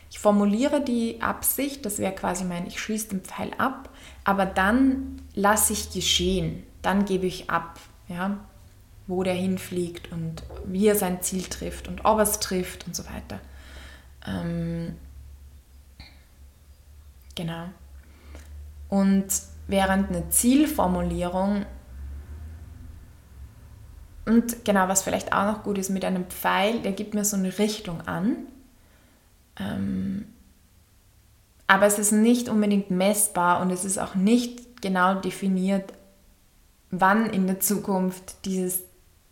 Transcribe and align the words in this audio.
Ich 0.10 0.20
formuliere 0.20 0.82
die 0.82 1.22
Absicht, 1.22 1.86
das 1.86 1.98
wäre 1.98 2.14
quasi 2.14 2.44
mein, 2.44 2.68
ich 2.68 2.82
schieße 2.82 3.08
den 3.08 3.22
Pfeil 3.22 3.52
ab, 3.58 3.90
aber 4.26 4.46
dann 4.46 5.22
lasse 5.34 5.72
ich 5.72 5.92
geschehen, 5.92 6.64
dann 6.82 7.06
gebe 7.06 7.26
ich 7.26 7.50
ab, 7.50 7.80
ja, 8.10 8.38
wo 9.08 9.24
der 9.24 9.34
hinfliegt 9.34 10.12
und 10.12 10.44
wie 10.66 10.88
er 10.88 10.96
sein 10.96 11.22
Ziel 11.22 11.44
trifft 11.44 11.88
und 11.88 12.06
ob 12.06 12.18
er 12.18 12.24
es 12.24 12.40
trifft 12.40 12.88
und 12.88 12.96
so 12.96 13.04
weiter. 13.06 13.40
Ähm, 14.26 14.96
genau. 17.36 17.66
Und 18.90 19.28
während 19.68 20.10
eine 20.10 20.30
Zielformulierung 20.30 21.66
und 24.26 24.64
genau, 24.66 24.88
was 24.88 25.02
vielleicht 25.02 25.34
auch 25.34 25.46
noch 25.46 25.64
gut 25.64 25.78
ist, 25.78 25.90
mit 25.90 26.06
einem 26.06 26.26
Pfeil, 26.26 26.82
der 26.82 26.92
gibt 26.92 27.14
mir 27.14 27.26
so 27.26 27.36
eine 27.36 27.58
Richtung 27.58 28.02
an. 28.02 28.36
Ähm, 29.60 30.26
aber 31.68 31.86
es 31.86 31.98
ist 31.98 32.12
nicht 32.12 32.50
unbedingt 32.50 32.92
messbar 32.92 33.62
und 33.62 33.72
es 33.72 33.84
ist 33.84 33.98
auch 33.98 34.16
nicht 34.16 34.82
genau 34.82 35.16
definiert, 35.16 35.94
wann 36.92 37.30
in 37.30 37.48
der 37.48 37.60
Zukunft 37.60 38.46
dieses 38.46 38.84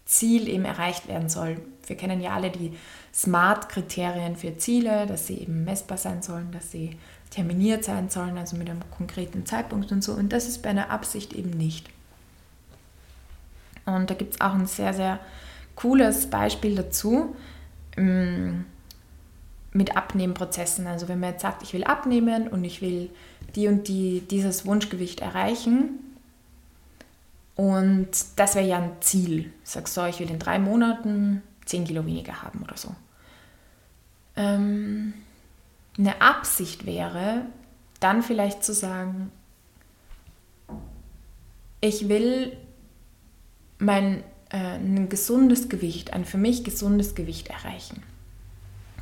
Ziel 0.10 0.48
eben 0.48 0.66
erreicht 0.66 1.08
werden 1.08 1.30
soll. 1.30 1.62
Wir 1.86 1.96
kennen 1.96 2.20
ja 2.20 2.34
alle 2.34 2.50
die 2.50 2.74
SMART-Kriterien 3.14 4.36
für 4.36 4.58
Ziele, 4.58 5.06
dass 5.06 5.28
sie 5.28 5.38
eben 5.38 5.64
messbar 5.64 6.00
sein 6.00 6.24
sollen, 6.24 6.52
dass 6.52 6.72
sie 6.72 6.98
terminiert 7.30 7.84
sein 7.84 8.10
sollen, 8.10 8.38
also 8.40 8.58
mit 8.58 8.68
einem 8.70 8.82
konkreten 8.90 9.46
Zeitpunkt 9.46 9.92
und 9.92 10.04
so. 10.04 10.14
Und 10.14 10.34
das 10.34 10.48
ist 10.48 10.64
bei 10.64 10.70
einer 10.70 10.90
Absicht 10.90 11.34
eben 11.34 11.52
nicht. 11.52 11.90
Und 13.86 14.10
da 14.10 14.16
gibt 14.16 14.34
es 14.34 14.42
auch 14.42 14.56
ein 14.56 14.66
sehr, 14.66 14.96
sehr 14.96 15.20
cooles 15.76 16.28
Beispiel 16.28 16.76
dazu. 16.76 17.36
Ähm, 17.96 18.66
mit 19.74 19.96
Abnehmprozessen. 19.96 20.88
Also 20.88 21.08
wenn 21.08 21.20
man 21.20 21.34
jetzt 21.34 21.44
sagt, 21.44 21.62
ich 21.62 21.74
will 21.74 21.84
abnehmen 21.84 22.48
und 22.48 22.64
ich 22.64 22.82
will 22.82 23.12
die 23.56 23.68
und 23.68 23.88
die, 23.88 24.22
dieses 24.22 24.66
Wunschgewicht 24.66 25.20
erreichen. 25.20 26.00
Und 27.60 28.10
das 28.38 28.56
wäre 28.56 28.66
ja 28.66 28.78
ein 28.78 28.94
Ziel. 29.02 29.52
Sage 29.66 29.90
so, 29.90 30.06
ich 30.06 30.22
will 30.22 30.32
in 30.32 30.40
drei 30.40 30.60
Monaten 30.60 31.44
10 31.66 31.84
Kilo 31.84 32.06
weniger 32.06 32.42
haben 32.42 32.62
oder 32.64 32.78
so. 32.78 32.96
Ähm, 34.38 35.14
eine 35.98 36.22
Absicht 36.22 36.86
wäre, 36.86 37.42
dann 38.00 38.24
vielleicht 38.24 38.64
zu 38.64 38.74
sagen, 38.74 39.30
ich 41.82 42.08
will 42.08 42.56
mein 43.78 44.24
äh, 44.52 44.78
ein 44.78 45.10
gesundes 45.10 45.68
Gewicht, 45.68 46.14
ein 46.14 46.24
für 46.24 46.38
mich 46.38 46.64
gesundes 46.64 47.14
Gewicht 47.14 47.50
erreichen. 47.50 48.04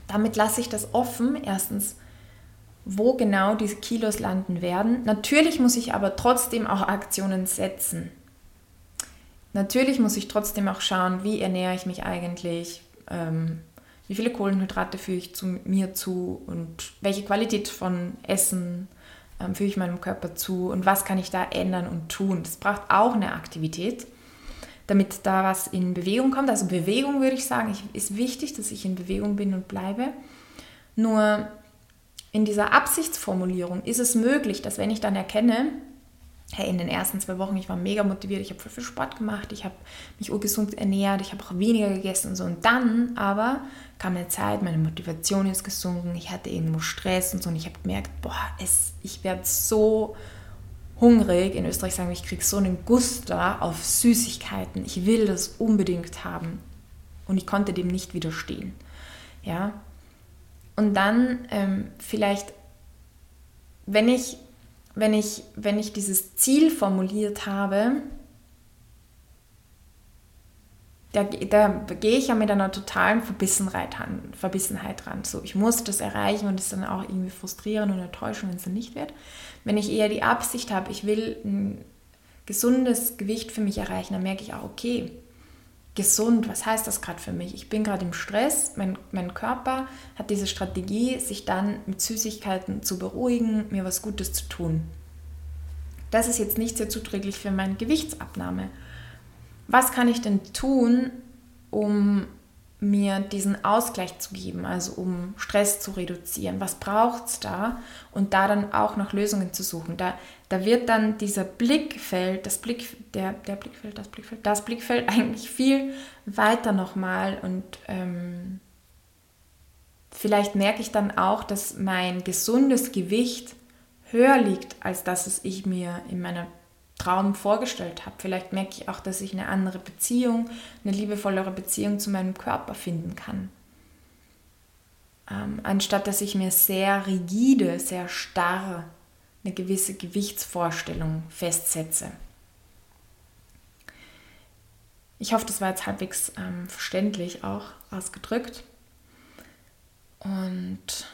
Damit 0.08 0.36
lasse 0.36 0.62
ich 0.62 0.70
das 0.70 0.96
offen. 0.96 1.36
Erstens, 1.44 1.98
wo 2.86 3.14
genau 3.14 3.54
diese 3.54 3.76
Kilos 3.76 4.18
landen 4.18 4.64
werden. 4.64 5.04
Natürlich 5.04 5.60
muss 5.60 5.76
ich 5.76 5.94
aber 5.94 6.16
trotzdem 6.16 6.66
auch 6.66 6.82
Aktionen 6.82 7.46
setzen. 7.46 8.10
Natürlich 9.54 10.00
muss 10.00 10.18
ich 10.18 10.28
trotzdem 10.28 10.68
auch 10.68 10.82
schauen, 10.82 11.24
wie 11.24 11.42
ernähre 11.42 11.76
ich 11.76 11.86
mich 11.86 12.04
eigentlich, 12.04 12.82
ähm, 13.10 13.60
wie 14.08 14.16
viele 14.16 14.32
Kohlenhydrate 14.32 14.98
führe 14.98 15.18
ich 15.18 15.36
zu 15.36 15.46
mir 15.66 15.94
zu 15.94 16.42
und 16.46 16.94
welche 17.02 17.24
Qualität 17.24 17.68
von 17.68 18.14
Essen 18.24 18.88
ähm, 19.40 19.56
führe 19.56 19.70
ich 19.70 19.78
meinem 19.78 20.02
Körper 20.02 20.36
zu 20.36 20.70
und 20.70 20.86
was 20.86 21.06
kann 21.06 21.18
ich 21.18 21.32
da 21.32 21.44
ändern 21.44 21.88
und 21.88 22.10
tun. 22.10 22.44
Das 22.44 22.58
braucht 22.58 22.84
auch 22.90 23.14
eine 23.14 23.34
Aktivität 23.34 24.08
damit 24.88 25.20
da 25.24 25.44
was 25.44 25.68
in 25.68 25.94
Bewegung 25.94 26.32
kommt. 26.32 26.50
Also 26.50 26.66
Bewegung 26.66 27.22
würde 27.22 27.36
ich 27.36 27.46
sagen, 27.46 27.72
ich, 27.72 27.84
ist 27.94 28.16
wichtig, 28.16 28.54
dass 28.54 28.72
ich 28.72 28.86
in 28.86 28.96
Bewegung 28.96 29.36
bin 29.36 29.54
und 29.54 29.68
bleibe. 29.68 30.08
Nur 30.96 31.50
in 32.32 32.46
dieser 32.46 32.74
Absichtsformulierung 32.74 33.84
ist 33.84 34.00
es 34.00 34.16
möglich, 34.16 34.62
dass 34.62 34.78
wenn 34.78 34.90
ich 34.90 35.02
dann 35.02 35.16
erkenne, 35.16 35.72
hey, 36.54 36.70
in 36.70 36.78
den 36.78 36.88
ersten 36.88 37.20
zwei 37.20 37.38
Wochen, 37.38 37.58
ich 37.58 37.68
war 37.68 37.76
mega 37.76 38.04
motiviert, 38.04 38.42
ich 38.42 38.52
habe 38.52 38.60
voll 38.60 38.72
viel 38.72 38.84
Sport 38.84 39.18
gemacht, 39.18 39.52
ich 39.52 39.66
habe 39.66 39.76
mich 40.18 40.32
urgesund 40.32 40.78
ernährt, 40.78 41.22
ich 41.22 41.34
habe 41.34 41.44
auch 41.44 41.58
weniger 41.58 41.90
gegessen 41.90 42.30
und 42.30 42.36
so. 42.36 42.46
Und 42.46 42.64
dann 42.64 43.18
aber 43.18 43.62
kam 44.00 44.16
eine 44.16 44.30
Zeit, 44.30 44.62
meine 44.62 44.78
Motivation 44.78 45.46
ist 45.46 45.64
gesunken, 45.64 46.16
ich 46.16 46.32
hatte 46.32 46.50
irgendwo 46.50 46.80
Stress 46.80 47.34
und 47.34 47.44
so 47.44 47.50
und 47.50 47.58
ich 47.58 47.66
habe 47.66 47.76
gemerkt, 47.84 48.10
boah, 48.22 48.50
es, 48.60 48.94
ich 49.04 49.24
werde 49.24 49.42
so 49.44 50.16
hungrig. 51.00 51.56
In 51.56 51.66
Österreich 51.66 51.96
sagen 51.96 52.10
wir, 52.10 52.14
ich 52.14 52.24
kriege 52.24 52.44
so 52.44 52.58
einen 52.58 52.86
Guster 52.86 53.62
auf 53.62 53.84
Süßigkeiten. 53.84 54.86
Ich 54.86 55.06
will 55.06 55.26
das 55.28 55.56
unbedingt 55.60 56.24
haben. 56.24 56.60
Und 57.28 57.38
ich 57.38 57.46
konnte 57.46 57.74
dem 57.74 57.88
nicht 57.88 58.14
widerstehen. 58.14 58.74
Ja. 59.44 59.74
Und 60.76 60.94
dann 60.94 61.48
ähm, 61.52 61.90
vielleicht, 62.00 62.54
wenn 63.86 64.08
ich, 64.08 64.38
wenn, 64.98 65.14
ich, 65.14 65.44
wenn 65.56 65.78
ich 65.78 65.94
dieses 65.94 66.36
Ziel 66.36 66.72
formuliert 66.72 67.46
habe, 67.46 68.02
da, 71.12 71.24
da 71.24 71.68
gehe 72.00 72.18
ich 72.18 72.28
ja 72.28 72.36
mit 72.36 72.50
einer 72.50 72.72
totalen 72.72 73.22
Verbissenheit, 73.22 73.96
Verbissenheit 74.34 75.06
ran. 75.08 75.24
So, 75.24 75.42
ich 75.44 75.56
muss 75.56 75.84
das 75.84 76.02
erreichen 76.02 76.48
und 76.48 76.60
es 76.60 76.70
dann 76.70 76.84
auch 76.84 77.04
irgendwie 77.04 77.30
frustrieren 77.30 77.92
und 77.92 78.00
enttäuschen, 78.00 78.50
wenn 78.50 78.58
es 78.58 78.64
dann 78.64 78.74
nicht 78.74 78.96
wird. 78.96 79.14
Wenn 79.64 79.78
ich 79.78 79.92
eher 79.92 80.10
die 80.10 80.24
Absicht 80.24 80.72
habe, 80.72 80.92
ich 80.92 81.06
will 81.06 81.38
ein 81.46 81.86
gesundes 82.46 83.18
Gewicht 83.18 83.52
für 83.52 83.62
mich 83.62 83.78
erreichen, 83.78 84.14
dann 84.14 84.24
merke 84.24 84.42
ich 84.42 84.54
auch, 84.54 84.64
okay, 84.64 85.12
gesund, 85.98 86.48
was 86.48 86.66
heißt 86.66 86.86
das 86.86 87.02
gerade 87.02 87.20
für 87.20 87.34
mich? 87.34 87.56
Ich 87.56 87.70
bin 87.70 87.84
gerade 87.84 88.06
im 88.06 88.14
Stress, 88.14 88.74
mein, 88.78 89.00
mein 89.12 89.34
Körper 89.34 89.88
hat 90.16 90.30
diese 90.30 90.46
Strategie, 90.46 91.20
sich 91.20 91.44
dann 91.44 91.80
mit 91.88 92.00
Süßigkeiten 92.00 92.84
zu 92.84 93.00
beruhigen, 93.00 93.66
mir 93.72 93.84
was 93.84 94.04
Gutes 94.04 94.32
zu 94.32 94.48
tun. 94.48 94.84
Das 96.12 96.28
ist 96.28 96.38
jetzt 96.38 96.60
nicht 96.60 96.78
sehr 96.78 96.88
zuträglich 96.88 97.40
für 97.40 97.50
meine 97.50 97.74
Gewichtsabnahme. 97.74 98.70
Was 99.68 99.92
kann 99.92 100.08
ich 100.08 100.22
denn 100.22 100.42
tun, 100.54 101.10
um 101.72 102.28
mir 102.80 103.20
diesen 103.22 103.66
Ausgleich 103.66 104.20
zu 104.20 104.36
geben, 104.36 104.66
also 104.66 104.94
um 104.94 105.34
Stress 105.38 105.80
zu 105.80 105.92
reduzieren. 105.92 106.60
Was 106.60 106.76
braucht 106.76 107.26
es 107.26 107.40
da? 107.40 107.80
Und 108.12 108.34
da 108.34 108.48
dann 108.48 108.72
auch 108.72 108.98
nach 108.98 109.14
Lösungen 109.14 109.52
zu 109.52 109.64
suchen. 109.64 109.98
Da, 109.98 110.14
da 110.50 110.64
wird 110.64 110.88
dann 110.88 111.18
dieser 111.18 111.44
Blickfeld, 111.44 112.46
das 112.46 112.60
Blick, 112.60 113.14
der, 113.14 113.34
der 113.34 113.56
Blickfeld, 113.56 113.98
das 113.98 114.08
Blickfeld, 114.10 114.46
das 114.46 114.64
Blickfeld 114.64 115.10
eigentlich 115.10 115.50
viel 115.50 115.94
weiter 116.26 116.72
nochmal 116.72 117.40
und 117.42 117.64
ähm, 117.88 118.60
vielleicht 120.12 120.56
merke 120.56 120.82
ich 120.82 120.92
dann 120.92 121.18
auch, 121.18 121.44
dass 121.44 121.78
mein 121.78 122.24
gesundes 122.24 122.92
Gewicht 122.92 123.56
höher 124.12 124.38
liegt, 124.38 124.76
als 124.82 125.04
das 125.04 125.28
es 125.28 125.44
ich 125.44 125.66
mir 125.66 126.02
in 126.10 126.22
meiner 126.22 126.48
Traum 126.98 127.36
vorgestellt 127.36 128.06
habe. 128.06 128.16
Vielleicht 128.18 128.54
merke 128.54 128.72
ich 128.72 128.90
auch, 128.90 129.00
dass 129.00 129.22
ich 129.22 129.34
eine 129.34 129.48
andere 129.48 129.80
Beziehung, 129.80 130.50
eine 130.84 130.96
liebevollere 130.96 131.52
Beziehung 131.52 132.00
zu 132.00 132.10
meinem 132.10 132.34
Körper 132.34 132.74
finden 132.74 133.16
kann. 133.16 133.50
Ähm, 135.30 135.60
anstatt 135.64 136.08
dass 136.08 136.22
ich 136.22 136.36
mir 136.36 136.52
sehr 136.52 137.06
rigide, 137.06 137.80
sehr 137.80 138.08
starr 138.08 138.86
eine 139.44 139.54
gewisse 139.54 139.94
Gewichtsvorstellung 139.94 141.24
festsetze. 141.30 142.12
Ich 145.20 145.34
hoffe, 145.34 145.46
das 145.46 145.62
war 145.62 145.70
jetzt 145.70 145.86
halbwegs 145.86 146.32
ähm, 146.38 146.68
verständlich 146.68 147.44
auch 147.44 147.66
ausgedrückt. 147.92 148.64
Und 150.20 151.08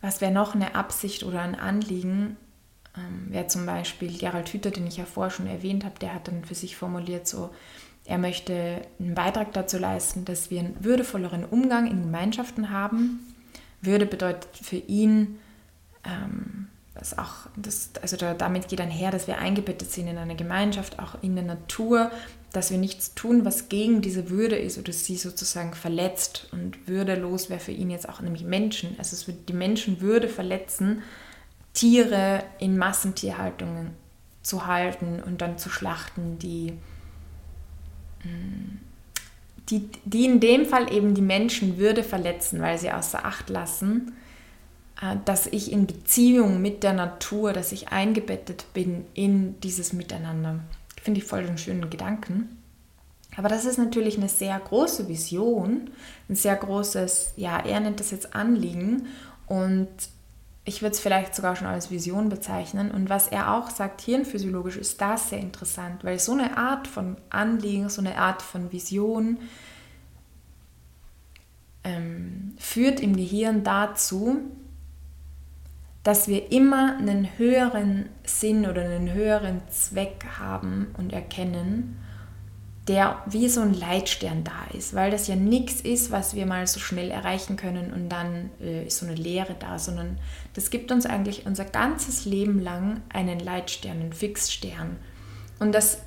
was 0.00 0.20
wäre 0.20 0.32
noch 0.32 0.54
eine 0.54 0.74
Absicht 0.74 1.22
oder 1.22 1.42
ein 1.42 1.54
Anliegen, 1.54 2.36
ähm, 2.98 3.26
wer 3.28 3.48
zum 3.48 3.66
Beispiel 3.66 4.16
Gerald 4.16 4.48
Hüther, 4.48 4.70
den 4.70 4.86
ich 4.86 4.96
ja 4.96 5.04
vorher 5.04 5.30
schon 5.30 5.46
erwähnt 5.46 5.84
habe, 5.84 5.98
der 6.00 6.14
hat 6.14 6.28
dann 6.28 6.44
für 6.44 6.54
sich 6.54 6.76
formuliert, 6.76 7.26
so, 7.26 7.50
er 8.04 8.18
möchte 8.18 8.82
einen 8.98 9.14
Beitrag 9.14 9.52
dazu 9.52 9.78
leisten, 9.78 10.24
dass 10.24 10.50
wir 10.50 10.60
einen 10.60 10.82
würdevolleren 10.82 11.44
Umgang 11.44 11.86
in 11.86 12.02
Gemeinschaften 12.02 12.70
haben. 12.70 13.34
Würde 13.82 14.06
bedeutet 14.06 14.48
für 14.56 14.76
ihn, 14.76 15.38
ähm, 16.04 16.68
dass 16.94 17.16
auch, 17.18 17.48
das, 17.56 17.90
also 18.00 18.16
da, 18.16 18.34
damit 18.34 18.68
geht 18.68 18.80
einher, 18.80 19.10
dass 19.10 19.26
wir 19.26 19.38
eingebettet 19.38 19.90
sind 19.90 20.08
in 20.08 20.18
eine 20.18 20.36
Gemeinschaft, 20.36 20.98
auch 20.98 21.22
in 21.22 21.36
der 21.36 21.44
Natur, 21.44 22.10
dass 22.52 22.70
wir 22.70 22.78
nichts 22.78 23.14
tun, 23.14 23.44
was 23.44 23.68
gegen 23.68 24.00
diese 24.00 24.30
Würde 24.30 24.56
ist 24.56 24.78
oder 24.78 24.92
sie 24.92 25.16
sozusagen 25.16 25.74
verletzt. 25.74 26.48
Und 26.50 26.88
würdelos 26.88 27.50
wäre 27.50 27.60
für 27.60 27.72
ihn 27.72 27.90
jetzt 27.90 28.08
auch 28.08 28.20
nämlich 28.20 28.42
Menschen. 28.42 28.96
Also 28.98 29.14
es 29.14 29.28
würde 29.28 29.40
die 29.46 29.52
Menschenwürde 29.52 30.28
verletzen, 30.28 31.02
Tiere 31.78 32.42
in 32.58 32.76
Massentierhaltungen 32.76 33.90
zu 34.42 34.66
halten 34.66 35.22
und 35.24 35.40
dann 35.40 35.58
zu 35.58 35.70
schlachten, 35.70 36.36
die, 36.40 36.72
mm, 38.24 38.78
die, 39.68 39.88
die 40.04 40.24
in 40.24 40.40
dem 40.40 40.66
Fall 40.66 40.92
eben 40.92 41.14
die 41.14 41.22
Menschenwürde 41.22 42.02
verletzen, 42.02 42.60
weil 42.60 42.78
sie 42.78 42.90
außer 42.90 43.24
Acht 43.24 43.48
lassen, 43.48 44.16
äh, 45.00 45.14
dass 45.24 45.46
ich 45.46 45.70
in 45.70 45.86
Beziehung 45.86 46.60
mit 46.60 46.82
der 46.82 46.94
Natur, 46.94 47.52
dass 47.52 47.70
ich 47.70 47.90
eingebettet 47.90 48.66
bin 48.74 49.04
in 49.14 49.60
dieses 49.60 49.92
Miteinander. 49.92 50.58
Finde 51.00 51.20
ich 51.20 51.26
voll 51.26 51.44
den 51.44 51.58
schönen 51.58 51.90
Gedanken. 51.90 52.58
Aber 53.36 53.48
das 53.48 53.64
ist 53.64 53.78
natürlich 53.78 54.16
eine 54.16 54.28
sehr 54.28 54.58
große 54.58 55.06
Vision, 55.06 55.90
ein 56.28 56.34
sehr 56.34 56.56
großes, 56.56 57.34
ja, 57.36 57.60
er 57.60 57.78
nennt 57.78 58.00
das 58.00 58.10
jetzt 58.10 58.34
Anliegen. 58.34 59.06
Und 59.46 59.88
ich 60.68 60.82
würde 60.82 60.92
es 60.92 61.00
vielleicht 61.00 61.34
sogar 61.34 61.56
schon 61.56 61.66
als 61.66 61.90
Vision 61.90 62.28
bezeichnen. 62.28 62.90
Und 62.90 63.08
was 63.08 63.26
er 63.28 63.54
auch 63.54 63.70
sagt, 63.70 64.02
hirnphysiologisch 64.02 64.76
ist 64.76 65.00
das 65.00 65.30
sehr 65.30 65.40
interessant, 65.40 66.04
weil 66.04 66.18
so 66.18 66.32
eine 66.32 66.58
Art 66.58 66.86
von 66.86 67.16
Anliegen, 67.30 67.88
so 67.88 68.02
eine 68.02 68.18
Art 68.18 68.42
von 68.42 68.70
Vision 68.70 69.38
ähm, 71.84 72.54
führt 72.58 73.00
im 73.00 73.16
Gehirn 73.16 73.64
dazu, 73.64 74.42
dass 76.02 76.28
wir 76.28 76.52
immer 76.52 76.98
einen 76.98 77.38
höheren 77.38 78.10
Sinn 78.24 78.66
oder 78.66 78.82
einen 78.82 79.12
höheren 79.14 79.62
Zweck 79.70 80.26
haben 80.38 80.88
und 80.98 81.14
erkennen 81.14 81.96
der 82.88 83.22
wie 83.26 83.48
so 83.48 83.60
ein 83.60 83.74
Leitstern 83.74 84.44
da 84.44 84.76
ist, 84.76 84.94
weil 84.94 85.10
das 85.10 85.28
ja 85.28 85.36
nichts 85.36 85.82
ist, 85.82 86.10
was 86.10 86.34
wir 86.34 86.46
mal 86.46 86.66
so 86.66 86.80
schnell 86.80 87.10
erreichen 87.10 87.56
können 87.56 87.92
und 87.92 88.08
dann 88.08 88.50
äh, 88.60 88.86
ist 88.86 88.98
so 88.98 89.06
eine 89.06 89.14
Leere 89.14 89.54
da, 89.58 89.78
sondern 89.78 90.18
das 90.54 90.70
gibt 90.70 90.90
uns 90.90 91.04
eigentlich 91.04 91.44
unser 91.46 91.66
ganzes 91.66 92.24
Leben 92.24 92.60
lang 92.60 93.02
einen 93.10 93.40
Leitstern, 93.40 94.00
einen 94.00 94.12
Fixstern. 94.14 94.96
Und 95.58 95.72
das 95.72 95.98